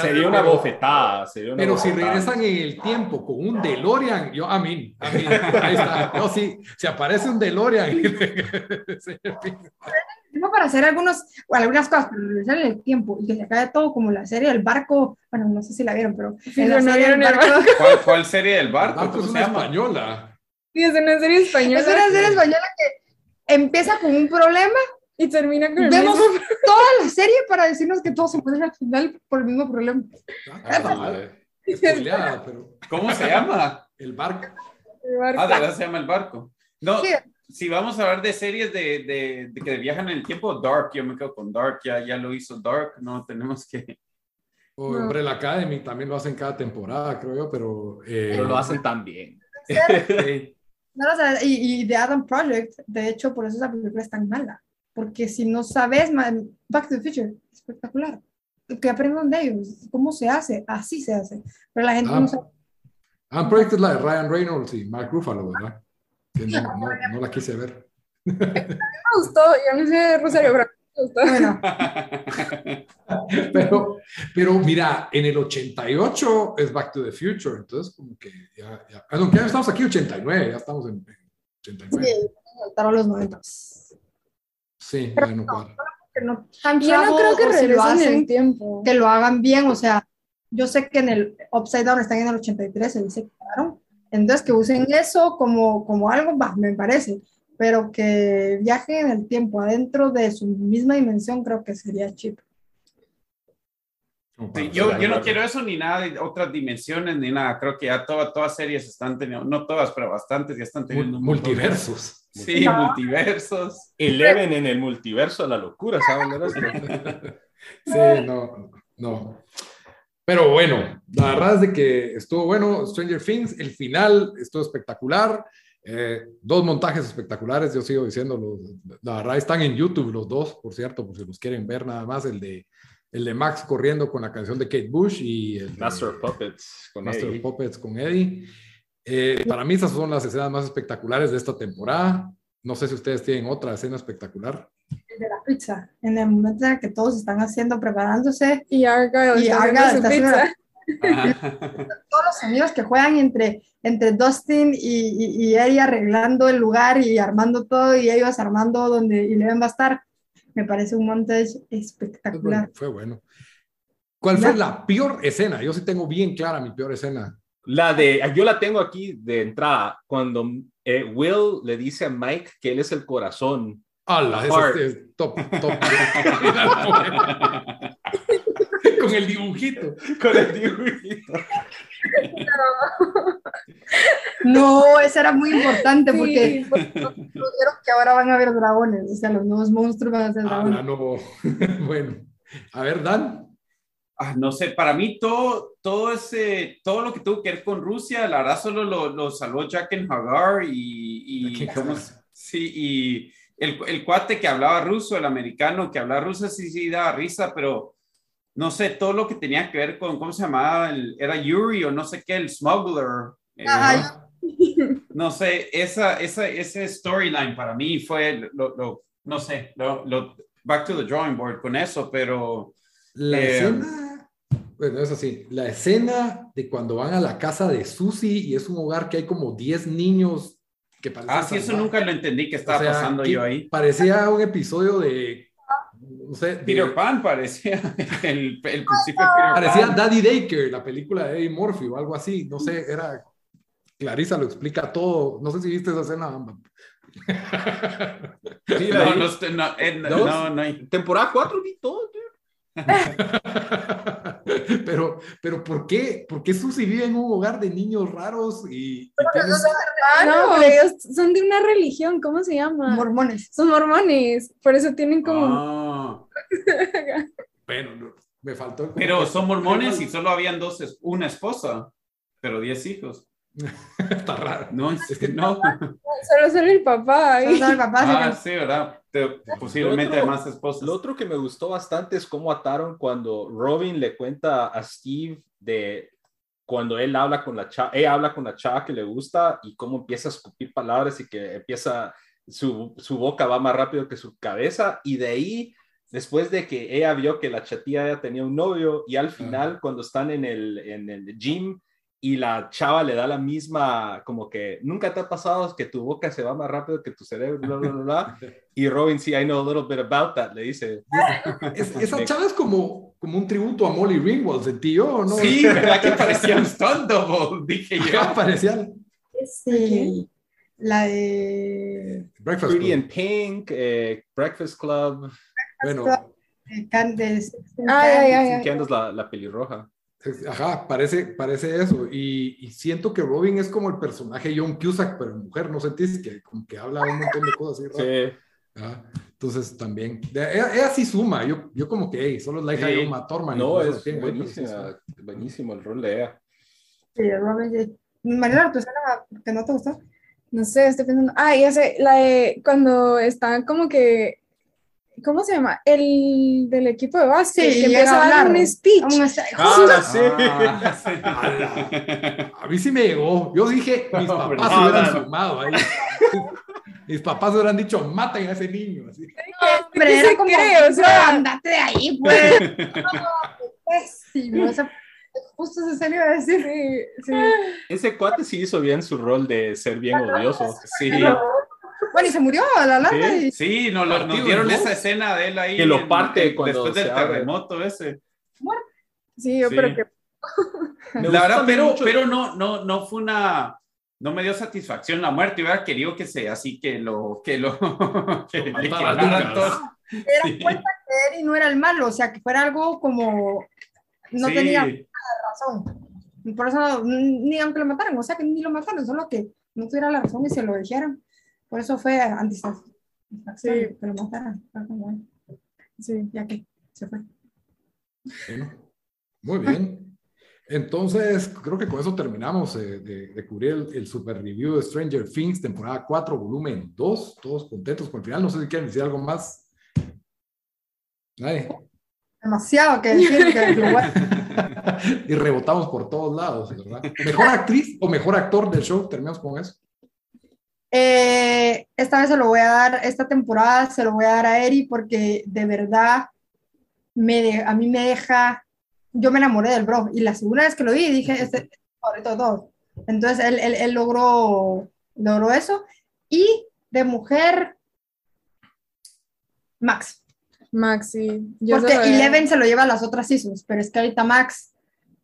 [0.01, 1.26] sería una bofetada.
[1.55, 5.74] pero si regresan en el tiempo con un DeLorean, yo, a mí, a mí, ahí
[5.74, 6.12] está.
[6.16, 7.91] Yo sí, si aparece un DeLorean.
[10.37, 13.70] no para hacer algunos, algunas cosas, pero regresar en el tiempo y que se acabe
[13.72, 16.82] todo como la serie del barco, bueno, no sé si la vieron, pero en la
[16.82, 17.47] serie del barco,
[17.78, 19.01] ¿Cuál, ¿Cuál, serie del barco?
[19.01, 20.39] barco es una española.
[20.72, 21.80] Sí, es una serie española.
[21.80, 24.78] Es una serie española que empieza con un problema
[25.16, 26.18] y termina con el Vemos
[26.64, 30.03] toda la serie para decirnos que todo se puede al final por el mismo problema.
[30.64, 32.76] Ah, pero...
[32.89, 33.89] ¿Cómo se llama?
[33.99, 34.47] El barco.
[35.03, 35.41] El barco.
[35.41, 36.53] Ah, de verdad se llama el barco.
[36.80, 37.01] No,
[37.49, 41.05] si vamos a hablar de series de, de, que viajan en el tiempo, Dark, yo
[41.05, 43.99] me quedo con Dark, ya, ya lo hizo Dark, no tenemos que...
[44.78, 48.01] O oh, Umbrella Academy también lo hacen cada temporada, creo yo, pero...
[48.07, 49.40] Eh, lo hacen tan bien.
[50.99, 51.05] No,
[51.42, 54.64] y, y The Adam Project, de hecho, por eso esa película es tan mala.
[54.94, 56.11] Porque si no sabes,
[56.70, 58.18] Back to the Future, espectacular.
[58.80, 61.42] Que aprendan de ellos, cómo se hace, así se hace.
[61.74, 62.47] Pero la gente no sabe.
[63.28, 65.82] Adam Project es la de Ryan Reynolds y Mark Ruffalo, ¿verdad?
[66.45, 67.89] No, la quise ver.
[68.24, 68.78] me
[69.18, 70.66] gustó, yo no sé Rosario, pero
[71.14, 71.61] bueno.
[73.53, 73.99] pero,
[74.34, 79.07] pero mira, en el 88 es Back to the Future, entonces como que ya, ya,
[79.11, 81.05] aunque ya estamos aquí 89, ya estamos en,
[81.61, 82.07] 89.
[82.07, 82.28] Sí,
[82.59, 83.41] saltaron los 90.
[83.43, 85.68] Sí, bueno, no,
[86.22, 88.82] no, yo no creo que si hacen, el tiempo.
[88.84, 90.07] que lo hagan bien, o sea,
[90.51, 93.80] yo sé que en el Upside Down están en el 83, se dice que quedaron,
[94.11, 97.20] entonces, que usen eso como, como algo, bah, me parece,
[97.59, 102.38] pero que viajen en el tiempo adentro de su misma dimensión, creo que sería chip.
[104.72, 107.59] yo, yo no quiero eso ni nada de otras dimensiones ni nada.
[107.59, 111.20] Creo que ya todas, todas series están teniendo, no todas, pero bastantes ya están teniendo.
[111.20, 112.28] Multiversos.
[112.30, 113.94] Sí, multiversos.
[113.96, 116.30] Eleven en el multiverso, la locura, ¿saben?
[117.86, 119.38] sí, no, no.
[120.26, 125.44] Pero bueno, la verdad es de que estuvo bueno Stranger Things, el final estuvo espectacular,
[125.84, 128.58] eh, dos montajes espectaculares, yo sigo diciendo,
[129.02, 132.04] la verdad están en YouTube los dos, por cierto, por si los quieren ver nada
[132.04, 132.66] más, el de,
[133.12, 136.90] el de Max corriendo con la canción de Kate Bush y el Master of Puppets
[136.92, 137.40] con Master Eddie.
[137.40, 138.48] Puppets con Eddie.
[139.04, 142.32] Eh, para mí esas son las escenas más espectaculares de esta temporada.
[142.66, 144.68] No sé si ustedes tienen otra escena espectacular
[145.18, 148.66] de la pizza, en el momento en que todos están haciendo, preparándose.
[148.68, 150.52] Y Arga y Arga está pizza.
[152.08, 157.18] todos los amigos que juegan entre, entre Dustin y, y, Eddie arreglando el lugar y
[157.18, 160.02] armando todo y ellos armando donde Eleven va a estar,
[160.54, 162.70] me parece un montaje espectacular.
[162.74, 163.20] Fue bueno.
[164.18, 165.62] ¿Cuál fue la peor escena?
[165.62, 167.36] Yo sí tengo bien clara mi peor escena.
[167.64, 170.44] La de, yo la tengo aquí de entrada, cuando
[170.87, 174.47] eh, Will le dice a Mike que él es el corazón ¡Hala!
[174.47, 175.72] Ese es top, top.
[179.01, 179.97] Con el dibujito.
[180.22, 181.32] Con el dibujito.
[184.45, 186.64] No, eso era muy importante porque
[186.95, 190.45] vieron que ahora van a haber dragones, o sea, los nuevos monstruos van a ser
[190.45, 190.78] dragones.
[190.78, 191.16] Ah, no.
[191.87, 192.18] bueno,
[192.72, 193.49] a ver, Dan.
[194.18, 197.82] Ah, no sé, para mí todo, todo, ese, todo lo que tuvo que ver con
[197.82, 201.68] Rusia, la verdad solo lo, lo salvó Jack en Hagar y, y
[202.32, 206.88] sí, y el, el, cuate que hablaba ruso, el americano que hablaba ruso, sí, sí,
[206.88, 207.94] daba risa, pero
[208.54, 210.90] no sé, todo lo que tenía que ver con, ¿cómo se llamaba?
[211.18, 213.32] era Yuri o no sé qué, el smuggler.
[213.54, 213.66] Eh,
[215.14, 220.96] no sé, esa, esa, ese storyline para mí fue, lo, no sé, lo, back to
[220.96, 222.72] the drawing board con eso, pero...
[223.14, 224.05] La eh, escena,
[224.78, 228.68] bueno, es así, la escena de cuando van a la casa de Susie y es
[228.68, 230.56] un hogar que hay como 10 niños
[231.28, 233.68] ah, sí, eso nunca lo entendí que estaba pasando yo ahí.
[233.68, 235.50] Parecía un episodio de.
[235.98, 237.80] No sé, Peter Pan parecía.
[238.22, 239.24] El, el principio
[239.54, 242.46] Parecía Daddy Daker, la película de Eddie Murphy o algo así.
[242.46, 243.24] No sé, era.
[243.98, 245.40] Clarisa lo explica todo.
[245.40, 246.30] No sé si viste esa escena.
[248.66, 250.86] Sí, no, no, no, no, hay.
[250.86, 252.20] Temporada 4 vi todo, tío.
[254.87, 256.24] pero, pero ¿por qué?
[256.28, 259.12] ¿Por qué Susi vive en un hogar de niños raros y,
[260.24, 262.95] no, ellos son de una religión, ¿cómo se llama?
[262.95, 263.51] Mormones.
[263.53, 265.47] Son mormones, por eso tienen como...
[265.51, 266.26] Ah.
[267.66, 268.95] bueno, Me faltó.
[268.95, 271.91] Pero son mormones y solo habían dos, una esposa,
[272.41, 273.26] pero diez hijos.
[274.11, 274.68] Está raro.
[274.70, 275.57] No, es que no.
[276.28, 277.37] Solo ser el papá.
[277.37, 277.59] Ahí.
[277.59, 278.26] Solo el papá.
[278.28, 279.01] Ah, sí, ¿verdad?
[279.58, 280.82] Posiblemente otro, más esposas.
[280.82, 285.42] Lo otro que me gustó bastante es cómo ataron cuando Robin le cuenta a Steve
[285.58, 286.10] de
[286.64, 289.76] cuando él habla con la chava, ella habla con la chava que le gusta y
[289.76, 292.12] cómo empieza a escupir palabras y que empieza,
[292.48, 295.74] su, su boca va más rápido que su cabeza y de ahí
[296.10, 299.78] después de que ella vio que la chatía ya tenía un novio y al final
[299.80, 301.80] cuando están en el, en el gym
[302.20, 306.02] y la chava le da la misma, como que nunca te ha pasado que tu
[306.02, 308.38] boca se va más rápido que tu cerebro, bla, bla, bla,
[308.74, 311.04] Y Robin, sí, I know a little bit about that, le dice.
[311.74, 315.36] esa chava es como, como un tributo a Molly Ringwald, ¿sentí yo no?
[315.36, 317.66] Sí, ¿verdad que parecía un Thunderbolt?
[317.66, 318.34] Dije yo.
[318.34, 318.88] parecía.
[319.44, 320.28] Sí.
[320.78, 322.26] La de...
[322.38, 325.30] Breakfast Pretty in Pink, eh, Breakfast Club.
[325.82, 326.04] Bueno.
[326.90, 327.52] Candace.
[327.88, 328.64] Ay, ay, ay.
[328.64, 329.88] Candace la, la pelirroja.
[330.48, 332.06] Ajá, parece, parece eso.
[332.10, 336.22] Y, siento que Robin es como el personaje John Cusack, pero mujer, ¿no sentís?
[336.22, 338.02] Que como que habla un montón de cosas así.
[338.02, 338.36] Sí.
[339.32, 343.06] Entonces también, ella, sí suma, yo, yo como que, hey, solo es la hija de
[343.06, 343.58] Uma Thurman.
[343.58, 346.40] No, es buenísima, buenísimo el rol de ella.
[347.14, 349.98] Sí, Robin, Mariela, ¿tú sabes que no te gustó?
[350.50, 354.40] No sé, estoy pensando, ah, ya sé, la de cuando están como que
[355.24, 355.80] ¿cómo se llama?
[355.84, 359.04] El del equipo de básquet, que empieza a dar un speech.
[359.56, 360.18] Ah, sí.
[361.22, 363.52] Ah, a mí sí me llegó.
[363.54, 365.72] Yo dije, mis papás se hubieran sumado ahí.
[367.06, 369.04] mis papás hubieran dicho, maten a ese niño.
[369.10, 369.22] Así.
[369.22, 372.60] No, hombre, era como, cree, o sea, andate de ahí, pues.
[373.86, 374.68] pésimo.
[374.68, 374.90] O sea,
[375.56, 376.62] justo se salió a decir.
[376.62, 377.32] Sí, sí.
[377.88, 380.74] Ese cuate sí hizo bien su rol de ser bien odioso.
[380.98, 381.10] Sí.
[382.16, 383.28] Bueno, y se murió a la larga.
[383.28, 385.76] Sí, sí nos, nos, dieron esa escena de él ahí.
[385.76, 388.22] Que lo parte cuando después del terremoto ese.
[388.58, 388.80] Bueno,
[389.36, 390.06] sí, yo creo que.
[391.28, 393.78] la verdad, pero, pero no, no, no fue una.
[394.18, 395.60] No me dio satisfacción la muerte.
[395.60, 397.42] Yo hubiera querido que sea así, que lo.
[397.44, 397.78] Que lo.
[398.50, 399.80] que le todo.
[400.10, 403.62] Era cuenta que Eri no era el malo, o sea, que fuera algo como.
[404.30, 405.84] No tenía razón.
[406.56, 409.86] Por eso, ni aunque lo mataran, o sea, que ni lo mataron, solo que no
[409.86, 411.22] tuviera la razón y se lo dijeran.
[411.68, 412.94] Por eso fue antisatisfacción,
[413.56, 413.96] sí.
[414.00, 414.62] que lo mataran.
[415.98, 417.20] Sí, ya que se fue.
[419.42, 420.18] muy bien.
[420.68, 425.60] Entonces, creo que con eso terminamos de, de, cubrir el, super review de Stranger Things,
[425.60, 427.38] temporada 4, volumen 2.
[427.40, 428.42] Todos contentos con el final.
[428.42, 429.70] No sé si quieren decir algo más.
[432.42, 433.54] Demasiado que decir.
[435.28, 437.12] y rebotamos por todos lados, ¿verdad?
[437.24, 439.08] ¿Mejor actriz o mejor actor del show?
[439.08, 439.74] Terminamos con eso.
[440.99, 444.47] Eh, esta vez se lo voy a dar, esta temporada se lo voy a dar
[444.47, 446.26] a Eri porque de verdad
[447.14, 448.64] me a mí me deja,
[449.12, 451.68] yo me enamoré del bro y la segunda vez que lo vi dije, este
[452.03, 452.70] sobre todo.
[453.07, 455.84] Entonces él, él, él, logró, logró eso.
[456.30, 457.76] Y de mujer,
[459.80, 460.22] Max.
[460.72, 461.57] Max, sí.
[461.68, 464.72] porque Eleven se lo lleva a las otras seasons, pero es que ahorita Max,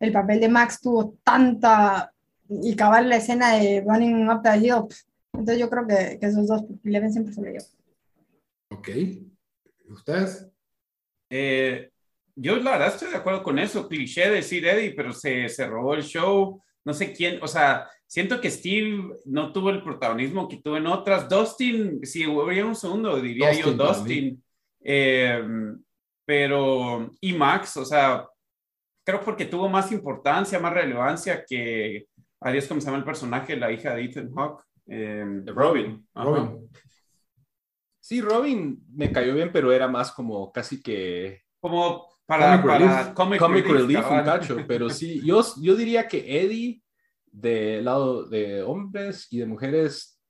[0.01, 2.13] el papel de Max tuvo tanta,
[2.49, 4.85] y cabal la escena de Running Up the Hill,
[5.33, 7.65] entonces yo creo que, que esos dos, Eleven siempre se lo lleva.
[8.71, 8.89] Ok.
[9.89, 10.49] ¿Ustedes?
[11.31, 11.91] Eh,
[12.35, 13.89] yo la verdad estoy de acuerdo con eso.
[13.89, 16.63] Cliché decir Eddie, pero se, se robó el show.
[16.85, 20.87] No sé quién, o sea, siento que Steve no tuvo el protagonismo que tuvo en
[20.87, 21.29] otras.
[21.29, 24.43] Dustin, si hubiera un segundo, diría yo Dustin.
[24.81, 25.43] Eh,
[26.25, 28.27] pero, y Max, o sea,
[29.05, 32.07] creo porque tuvo más importancia, más relevancia que,
[32.41, 33.57] adiós, ¿cómo se llama el personaje?
[33.57, 34.65] La hija de Ethan Hawke.
[34.87, 36.07] Em, Robin.
[36.15, 36.69] Robin.
[38.01, 41.43] Sí, Robin me cayó bien, pero era más como casi que...
[41.61, 46.83] Como para comic, relief, un cacho, pero sí, yo, yo diría que Eddie,
[47.27, 50.21] del lado de hombres y de mujeres,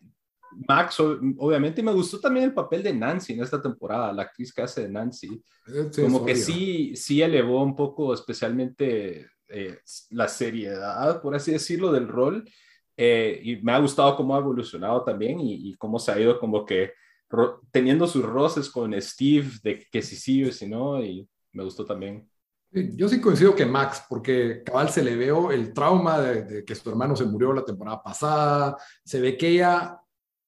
[0.68, 4.62] Max, obviamente, me gustó también el papel de Nancy en esta temporada, la actriz que
[4.62, 5.42] hace de Nancy.
[5.68, 9.78] Eh, como que sí, sí elevó un poco, especialmente eh,
[10.10, 12.44] la seriedad, por así decirlo, del rol
[12.96, 16.64] eh, y me ha gustado cómo ha evolucionado también y, cómo se ha ido como
[16.64, 16.92] que
[17.70, 21.84] teniendo sus roces con Steve de que si sí o si no, y me gustó
[21.84, 22.28] también.
[22.70, 26.88] Yo sí coincido que Max, porque cabal se le veo el trauma de, que su
[26.88, 29.98] hermano se murió la temporada pasada, se ve que ella,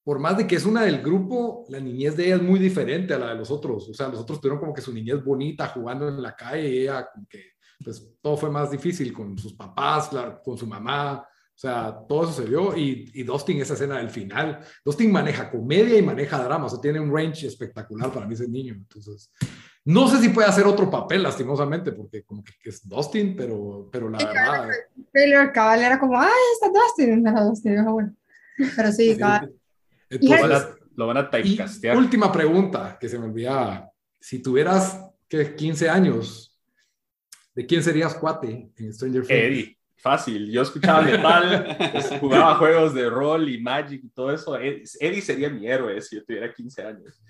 [0.03, 3.13] por más de que es una del grupo, la niñez de ella es muy diferente
[3.13, 5.69] a la de los otros, o sea, los otros tuvieron como que su niñez bonita
[5.69, 9.53] jugando en la calle y ella como que, pues todo fue más difícil con sus
[9.53, 10.11] papás,
[10.43, 14.11] con su mamá, o sea, todo eso se vio y, y Dustin, esa escena del
[14.11, 18.35] final, Dustin maneja comedia y maneja drama, o sea, tiene un range espectacular para mí
[18.35, 18.75] ese niño.
[18.75, 19.31] Entonces,
[19.85, 24.11] No sé si puede hacer otro papel, lastimosamente, porque como que, es Dustin, pero, pero
[24.11, 24.69] la verdad...
[25.13, 27.23] Taylor Cabal era como, ¡ay, está Dustin!
[27.23, 28.15] No era Dustin, bueno.
[28.77, 29.53] Pero sí, Cabal.
[30.09, 31.97] Entonces, lo van a typecastear.
[31.97, 33.91] Última pregunta que se me olvidaba.
[34.21, 36.57] Si tuvieras ¿qué, 15 años,
[37.55, 39.41] ¿de quién serías cuate en Stranger Things?
[39.41, 39.79] Eddie.
[39.97, 41.77] Fácil, yo escuchaba metal,
[42.21, 44.59] jugaba juegos de rol y Magic y todo eso.
[44.59, 47.23] Eddie sería mi héroe si yo tuviera 15 años.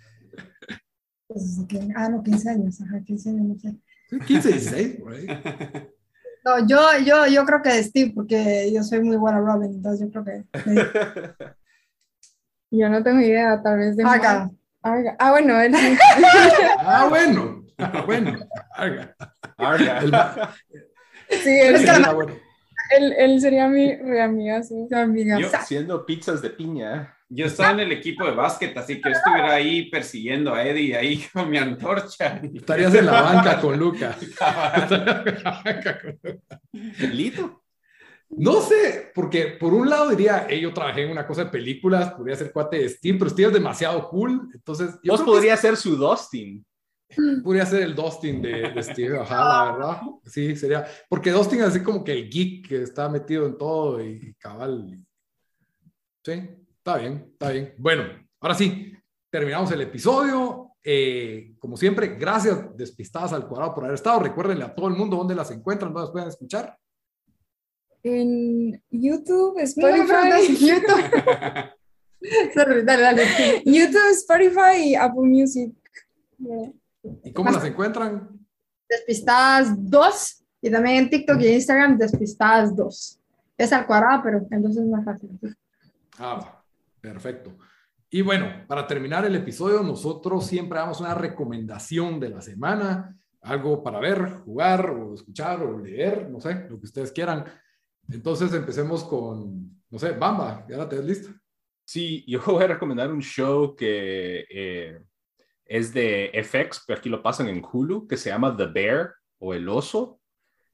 [1.26, 1.58] Pues,
[1.96, 3.76] ah, no, 15 años, ajá, 15 años, no sé.
[4.26, 4.98] 15, 16,
[6.44, 10.10] No, yo, yo, yo creo que Steve, porque yo soy muy buena Robin, entonces yo
[10.10, 10.44] creo que.
[12.70, 14.04] yo no tengo idea, tal vez de.
[14.04, 14.50] Arga.
[14.82, 15.16] Arga.
[15.18, 15.74] Ah, bueno, él.
[16.80, 17.64] ah, bueno.
[17.78, 18.38] Ah, bueno.
[18.74, 19.16] Arga.
[19.56, 20.54] Arga.
[21.30, 22.43] Sí, él, es que bueno.
[22.90, 24.86] Él, él, sería mi reamiga, sí.
[24.92, 25.38] Amiga.
[25.38, 27.16] Yo, haciendo pizzas de piña.
[27.28, 31.24] Yo estaba en el equipo de básquet, así que estuviera ahí persiguiendo a Eddie ahí
[31.32, 32.40] con mi antorcha.
[32.54, 34.16] Estarías en la banca con Luca.
[37.12, 37.64] ¿Lito?
[38.36, 42.36] No sé, porque por un lado diría, yo trabajé en una cosa de películas, podría
[42.36, 44.98] ser cuate de Steam, pero Steve es demasiado cool, entonces...
[45.06, 46.64] Vos podría ser su Dustin.
[47.44, 50.00] Podría ser el Dustin de, de Steve, ajá, la verdad.
[50.24, 50.84] Sí, sería.
[51.08, 54.98] Porque Dustin es así como que el geek que está metido en todo y cabal.
[56.24, 57.74] Sí, Está bien, está bien.
[57.78, 58.04] Bueno,
[58.40, 58.92] ahora sí,
[59.30, 60.72] terminamos el episodio.
[60.84, 64.20] Eh, como siempre, gracias Despistadas al Cuadrado por haber estado.
[64.20, 66.78] Recuérdenle a todo el mundo dónde las encuentran, dónde las pueden escuchar.
[68.02, 70.54] En YouTube, Spotify.
[70.60, 72.54] YouTube.
[72.54, 73.24] dale, dale.
[73.64, 75.72] YouTube, Spotify y Apple Music.
[77.22, 78.28] ¿Y cómo las encuentran?
[78.88, 83.20] Despistadas 2 y también en TikTok y Instagram Despistadas 2.
[83.56, 85.30] Es al cuadrado, pero entonces es más fácil.
[86.18, 86.64] Ah,
[87.04, 87.58] Perfecto.
[88.08, 93.82] Y bueno, para terminar el episodio, nosotros siempre damos una recomendación de la semana, algo
[93.82, 97.44] para ver, jugar o escuchar o leer, no sé, lo que ustedes quieran.
[98.08, 101.34] Entonces empecemos con, no sé, Bamba, ya la tenés lista.
[101.84, 105.02] Sí, yo voy a recomendar un show que eh,
[105.64, 109.54] es de FX, pero aquí lo pasan en Hulu, que se llama The Bear o
[109.54, 110.20] El Oso.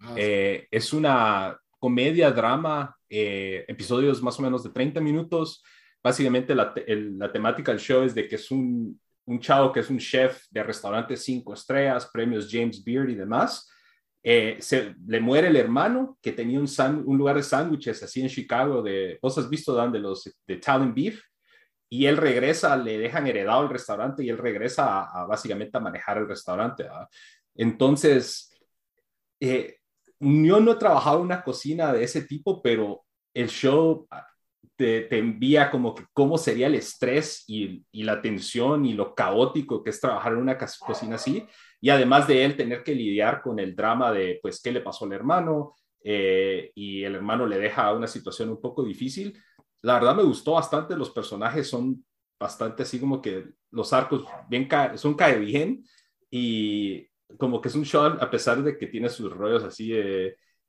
[0.00, 5.62] Ah, eh, es una comedia, drama, eh, episodios más o menos de 30 minutos
[6.02, 9.90] básicamente la, la, temática del show es de que es un, un chavo que es
[9.90, 13.68] un chef de restaurante cinco estrellas, premios James Beard y demás.
[14.22, 16.68] Eh, se, le muere el hermano que tenía un,
[17.06, 20.56] un lugar de sándwiches así en Chicago de, vos has visto Dan de los de
[20.56, 21.22] Talent Beef
[21.92, 26.28] y él regresa, le dejan heredado el restaurante y él regresa básicamente a manejar el
[26.28, 26.88] restaurante.
[27.56, 28.56] Entonces,
[29.40, 29.78] eh,
[30.20, 34.06] yo no he trabajado en una cocina de ese tipo, pero el show
[34.76, 39.90] te, envía como que cómo sería el estrés y, la tensión y lo caótico que
[39.90, 41.44] es trabajar en una cocina así.
[41.80, 45.06] Y además de él tener que lidiar con el drama de, pues, qué le pasó
[45.06, 45.74] al hermano
[46.04, 49.36] eh, y el hermano le deja una situación un poco difícil.
[49.82, 52.04] La verdad me gustó bastante, los personajes son
[52.38, 55.84] bastante así como que los arcos bien son cae bien
[56.30, 57.06] y
[57.38, 59.92] como que es un show a pesar de que tiene sus rollos así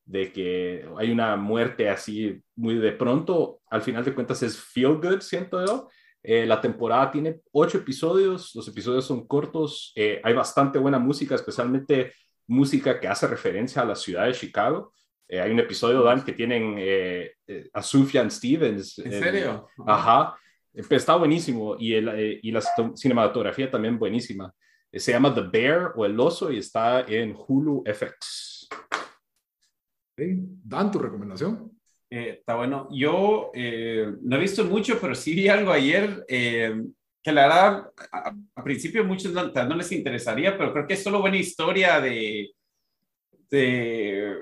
[0.05, 4.95] de que hay una muerte así muy de pronto, al final de cuentas es feel
[4.95, 5.89] good, siento yo.
[6.23, 11.33] Eh, la temporada tiene ocho episodios, los episodios son cortos, eh, hay bastante buena música,
[11.35, 12.13] especialmente
[12.47, 14.93] música que hace referencia a la ciudad de Chicago.
[15.31, 16.77] Eh, hay un episodio, Dan, que tienen
[17.73, 18.99] a Sufjan Stevens.
[18.99, 19.67] ¿En serio?
[19.87, 20.35] Ajá,
[20.73, 22.61] está buenísimo y, el, y la
[22.95, 24.53] cinematografía también buenísima.
[24.91, 28.67] se llama The Bear o El Oso y está en Hulu FX.
[30.15, 31.71] Dan, tu recomendación.
[32.09, 32.89] Eh, está bueno.
[32.91, 36.83] Yo eh, no he visto mucho, pero sí vi algo ayer eh,
[37.23, 41.21] que la verdad, a, principio muchos no, no, les interesaría, pero creo que es solo
[41.21, 42.51] buena historia de,
[43.49, 44.35] de,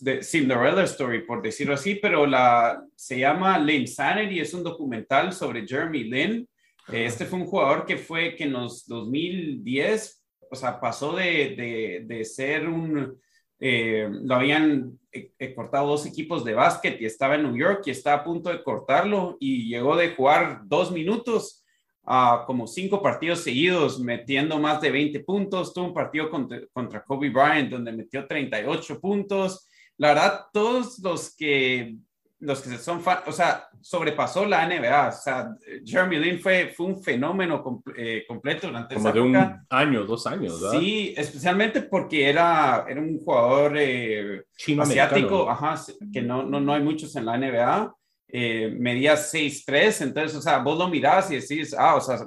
[0.00, 5.32] de, Cinderella Story, por decirlo así, pero la, se llama Lynn Sanity, es un documental
[5.32, 6.48] sobre Jeremy Lin.
[6.92, 12.04] Este fue un jugador que fue que en los 2010, o sea, pasó de, de,
[12.06, 13.18] de ser un
[13.58, 17.90] eh, lo habían eh, cortado dos equipos de básquet y estaba en New York y
[17.90, 21.64] estaba a punto de cortarlo y llegó de jugar dos minutos
[22.06, 25.74] a como cinco partidos seguidos metiendo más de 20 puntos.
[25.74, 29.68] Tuvo un partido contra, contra Kobe Bryant donde metió 38 puntos.
[29.98, 31.96] La verdad, todos los que
[32.38, 35.08] los que son fan, o sea, sobrepasó la NBA.
[35.08, 39.36] O sea, Jeremy Lin fue, fue un fenómeno eh, completo durante Como de un
[39.70, 40.78] año, dos años, ¿verdad?
[40.78, 44.44] Sí, especialmente porque era, era un jugador eh,
[44.78, 45.80] asiático, ajá,
[46.12, 47.94] que no, no, no hay muchos en la NBA.
[48.28, 52.18] Eh, medía 6'3, entonces, o sea, vos lo mirás y decís, ah, o sea,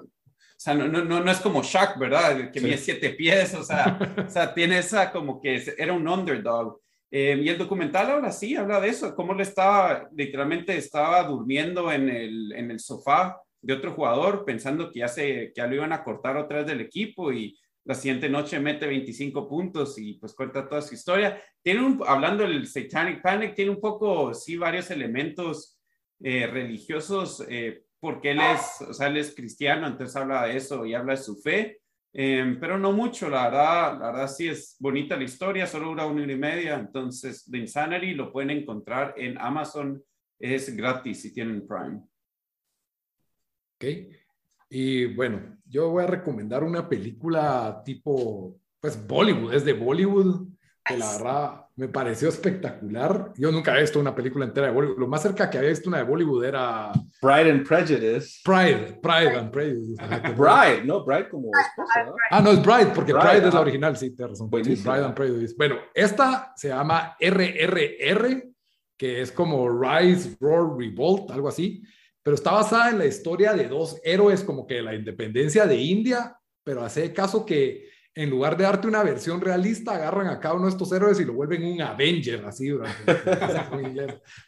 [0.60, 2.52] sea, no, no, no, es como Shaq, ¿verdad?
[2.52, 3.98] Que mide siete pies, o sea,
[4.28, 6.82] o sea, tiene esa como que era un underdog.
[7.10, 11.90] Eh, y el documental habla así, habla de eso, cómo le estaba, literalmente estaba durmiendo
[11.92, 15.76] en el, en el sofá de otro jugador, pensando que ya, se, que ya lo
[15.76, 20.16] iban a cortar otra vez del equipo y la siguiente noche mete 25 puntos y
[20.16, 21.42] pues cuenta toda su historia.
[21.64, 25.79] Tiene un, hablando del Satanic Panic, tiene un poco, sí, varios elementos
[26.22, 30.86] eh, religiosos eh, porque él es, o sea, él es cristiano, entonces habla de eso
[30.86, 31.82] y habla de su fe,
[32.14, 36.06] em, pero no mucho, la verdad, la verdad sí es bonita la historia, solo dura
[36.06, 40.02] una hora y media, entonces The Insanity lo pueden encontrar en Amazon,
[40.40, 42.02] es gratis si tienen Prime.
[43.76, 43.86] Ok,
[44.70, 50.48] y bueno, yo voy a recomendar una película tipo, pues Bollywood, es de Bollywood,
[50.90, 53.32] que la verdad me pareció espectacular.
[53.38, 54.98] Yo nunca había visto una película entera de Bollywood.
[54.98, 56.92] Lo más cerca que había visto una de Bollywood era...
[57.22, 58.42] Pride and Prejudice.
[58.44, 60.04] Pride, Pride and Prejudice.
[60.36, 61.06] Bride, ¿no?
[61.06, 62.14] Bride como esposa.
[62.32, 64.50] Ah, no, es Bride, porque Pride, es la original, sí, te razón.
[64.64, 65.56] Sí, Bride and Prejudice.
[65.58, 68.50] Bueno, esta se llama RRR,
[68.98, 71.82] que es como Rise, Roar, Revolt, algo así.
[72.22, 75.78] Pero está basada en la historia de dos héroes como que de la independencia de
[75.78, 77.89] India, pero hace caso que
[78.20, 81.24] en lugar de darte una versión realista, agarran a cada uno de estos héroes y
[81.24, 83.70] lo vuelven un Avenger, así o sea,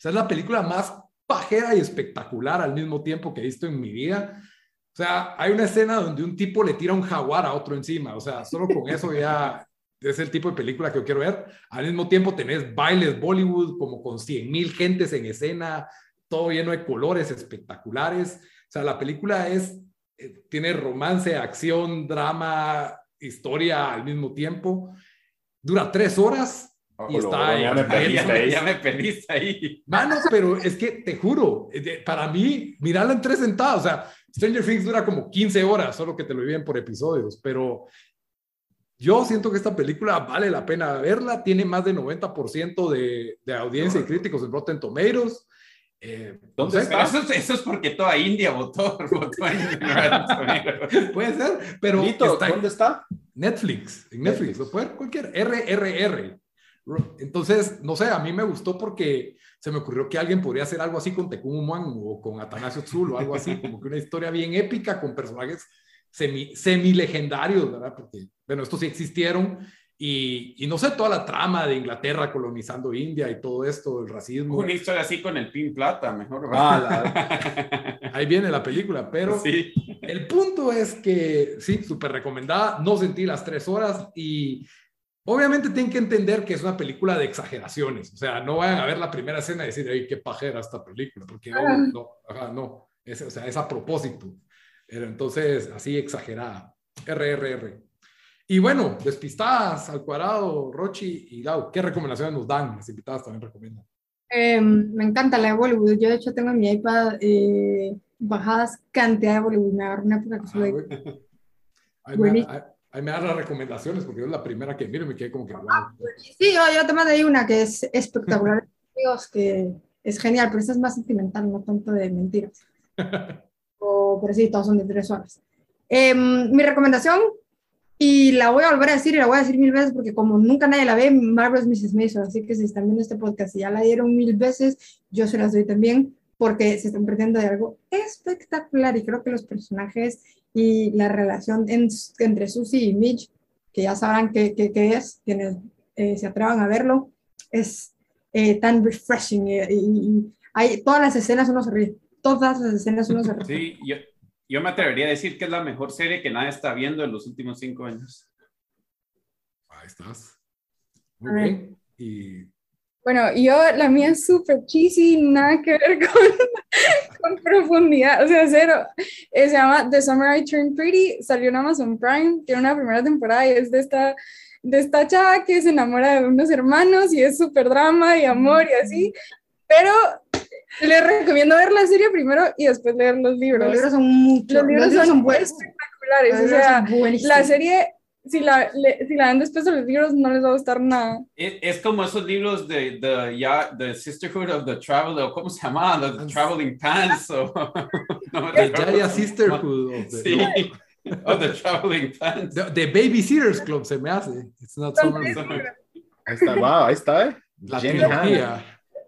[0.03, 0.93] es la película más
[1.25, 4.43] pajera y espectacular al mismo tiempo que he visto en mi vida.
[4.43, 8.13] O sea, hay una escena donde un tipo le tira un jaguar a otro encima.
[8.13, 9.65] O sea, solo con eso ya
[10.01, 11.45] es el tipo de película que yo quiero ver.
[11.69, 15.87] Al mismo tiempo tenés bailes Bollywood como con 100 mil gentes en escena,
[16.27, 18.41] todo lleno de colores espectaculares.
[18.67, 19.79] O sea, la película es,
[20.17, 24.93] eh, tiene romance, acción, drama, historia al mismo tiempo.
[25.61, 26.71] Dura tres horas
[27.09, 29.83] y está ya, me pediste, ya me pediste ahí.
[29.87, 34.13] Mano, pero es que te juro, eh, para mí, mirarla en tres sentadas, o sea,
[34.35, 37.85] Stranger Things dura como 15 horas, solo que te lo viven por episodios, pero
[38.97, 43.53] yo siento que esta película vale la pena verla, tiene más de 90% de, de
[43.53, 45.47] audiencia y críticos en Rotten Tomatoes.
[46.03, 47.03] Eh, ¿Dónde está?
[47.03, 52.03] Eso, es porque toda India votó, votó en Puede ser, pero
[52.39, 53.05] ¿dónde está?
[53.35, 56.39] Netflix, en Netflix, lo puede ver cualquier RRR.
[57.19, 60.81] Entonces, no sé, a mí me gustó porque se me ocurrió que alguien podría hacer
[60.81, 64.31] algo así con Tecumumán o con Atanasio Tzul o algo así, como que una historia
[64.31, 65.67] bien épica con personajes
[66.09, 67.93] semi, semi legendarios, ¿verdad?
[67.95, 69.59] Porque, bueno, estos sí existieron
[70.03, 74.57] y, no sé, toda la trama de Inglaterra colonizando India y todo esto, el racismo.
[74.57, 76.49] Una historia así con el pin plata, mejor.
[76.53, 79.71] Ah, ahí viene la película, pero sí.
[80.01, 84.65] el punto es que sí, súper recomendada, no sentí las tres horas y
[85.25, 88.87] obviamente tienen que entender que es una película de exageraciones, o sea, no vayan a
[88.87, 91.61] ver la primera escena y decir, ay, qué pajera esta película, porque no,
[91.93, 94.33] no, no, es, o sea, es a propósito.
[94.87, 96.75] Entonces, así exagerada.
[97.05, 97.90] RRR.
[98.51, 102.75] Y bueno, despistadas al cuadrado, Rochi y Lau, ¿qué recomendaciones nos dan?
[102.75, 103.85] Las invitadas también recomiendan.
[104.27, 105.97] Em, me encanta la de Bollywood.
[105.97, 109.71] Yo, de hecho, tengo en mi iPad eh, bajadas cantidad de Bollywood.
[109.71, 110.73] Me agarro una época que soy.
[112.03, 112.45] Ah, ahí, me,
[112.91, 115.31] ahí, me, dan las recomendaciones porque yo es la primera que miro y me quedé
[115.31, 115.53] como que.
[115.53, 115.65] Wow.
[116.17, 118.67] Sí, yo, yo te mandé una que es espectacular.
[118.97, 119.71] Dios, que
[120.03, 122.65] es genial, pero esta es más sentimental, no tanto de mentiras.
[123.79, 125.39] o, pero sí, todos son de tres horas.
[125.87, 127.21] Em, mi recomendación
[128.03, 130.15] y la voy a volver a decir y la voy a decir mil veces porque
[130.15, 131.93] como nunca nadie la ve, Marvelous Mrs.
[131.93, 132.23] Mason.
[132.23, 135.37] Así que si están viendo este podcast y ya la dieron mil veces, yo se
[135.37, 140.23] las doy también porque se están perdiendo de algo espectacular y creo que los personajes
[140.51, 143.29] y la relación entre Susie y Mitch,
[143.71, 145.57] que ya sabrán qué, qué, es, quienes
[145.95, 147.11] eh, se atrevan a verlo,
[147.51, 147.93] es
[148.33, 153.23] eh, tan refreshing y, hay, todas las escenas uno se ríe, todas las escenas uno
[153.23, 153.45] se ríe.
[153.45, 153.97] Sí, yo,
[154.51, 157.11] yo me atrevería a decir que es la mejor serie que nadie está viendo en
[157.13, 158.29] los últimos cinco años.
[159.69, 160.37] Ahí estás.
[161.19, 161.77] Muy bien.
[161.97, 162.43] Y...
[163.01, 166.21] Bueno, yo, la mía es súper cheesy, nada que ver con,
[167.21, 168.85] con profundidad, o sea, cero.
[169.31, 173.01] Eh, se llama The Summer I Turned Pretty, salió en Amazon Prime, tiene una primera
[173.01, 174.13] temporada y es de esta,
[174.61, 178.67] de esta chava que se enamora de unos hermanos y es súper drama y amor
[178.69, 179.13] y así,
[179.65, 179.93] pero
[180.79, 183.65] le recomiendo ver la serie primero y después leer los libros.
[183.65, 184.55] Los libros son mucho.
[184.55, 186.45] Los libros, son, espectaculares.
[186.45, 186.85] o sea,
[187.27, 187.93] la serie,
[188.25, 191.19] si la, si la ven después de los libros, no les va a gustar nada.
[191.35, 195.99] Es, como esos libros de, de ya, the Sisterhood of the Traveler, ¿cómo se llama?
[195.99, 197.29] The, Traveling Pants.
[197.31, 197.53] O,
[198.33, 199.93] no, the Jaya Sisterhood.
[199.93, 200.71] Of the, sí.
[201.25, 202.55] of the Traveling Pants.
[202.55, 204.47] The, Babysitters Club se me hace.
[204.61, 205.21] It's not summer.
[206.25, 207.35] Ahí está, wow, ahí está, ¿eh?
[207.61, 208.63] La trilogía.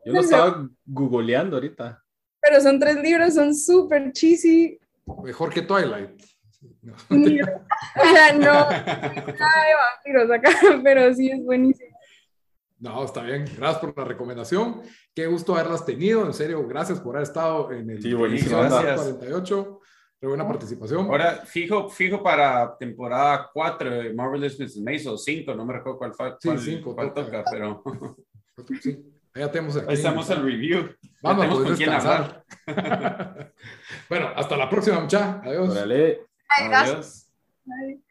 [0.06, 2.04] Yo lo estaba googleando ahorita.
[2.42, 4.80] Pero son tres libros, son súper cheesy.
[5.24, 6.22] Mejor que Twilight.
[7.10, 10.50] o sea, no, nada de vampiros acá,
[10.84, 11.98] pero sí es buenísimo.
[12.80, 13.46] No, está bien.
[13.56, 14.82] Gracias por la recomendación.
[15.16, 16.26] Qué gusto haberlas tenido.
[16.26, 19.02] En serio, gracias por haber estado en el sí, buenísimo, gracias.
[19.02, 19.80] 48.
[20.20, 21.06] Qué buena participación.
[21.06, 24.82] Ahora, fijo, fijo para temporada 4 de Marvelous Mrs.
[24.82, 27.44] Maisel, o 5, no me recuerdo cuál, fue, Sí, cinco, cuál toca.
[27.44, 27.84] toca, pero
[28.82, 29.86] Sí, ya tenemos aquí.
[29.90, 30.96] ahí estamos el review.
[31.22, 32.44] Vamos a poder quién descansar.
[34.10, 35.40] bueno, hasta la próxima, mucha.
[35.44, 35.70] Adiós.
[35.70, 36.22] Órale.
[36.50, 37.32] Adiós.
[37.66, 38.03] Ay.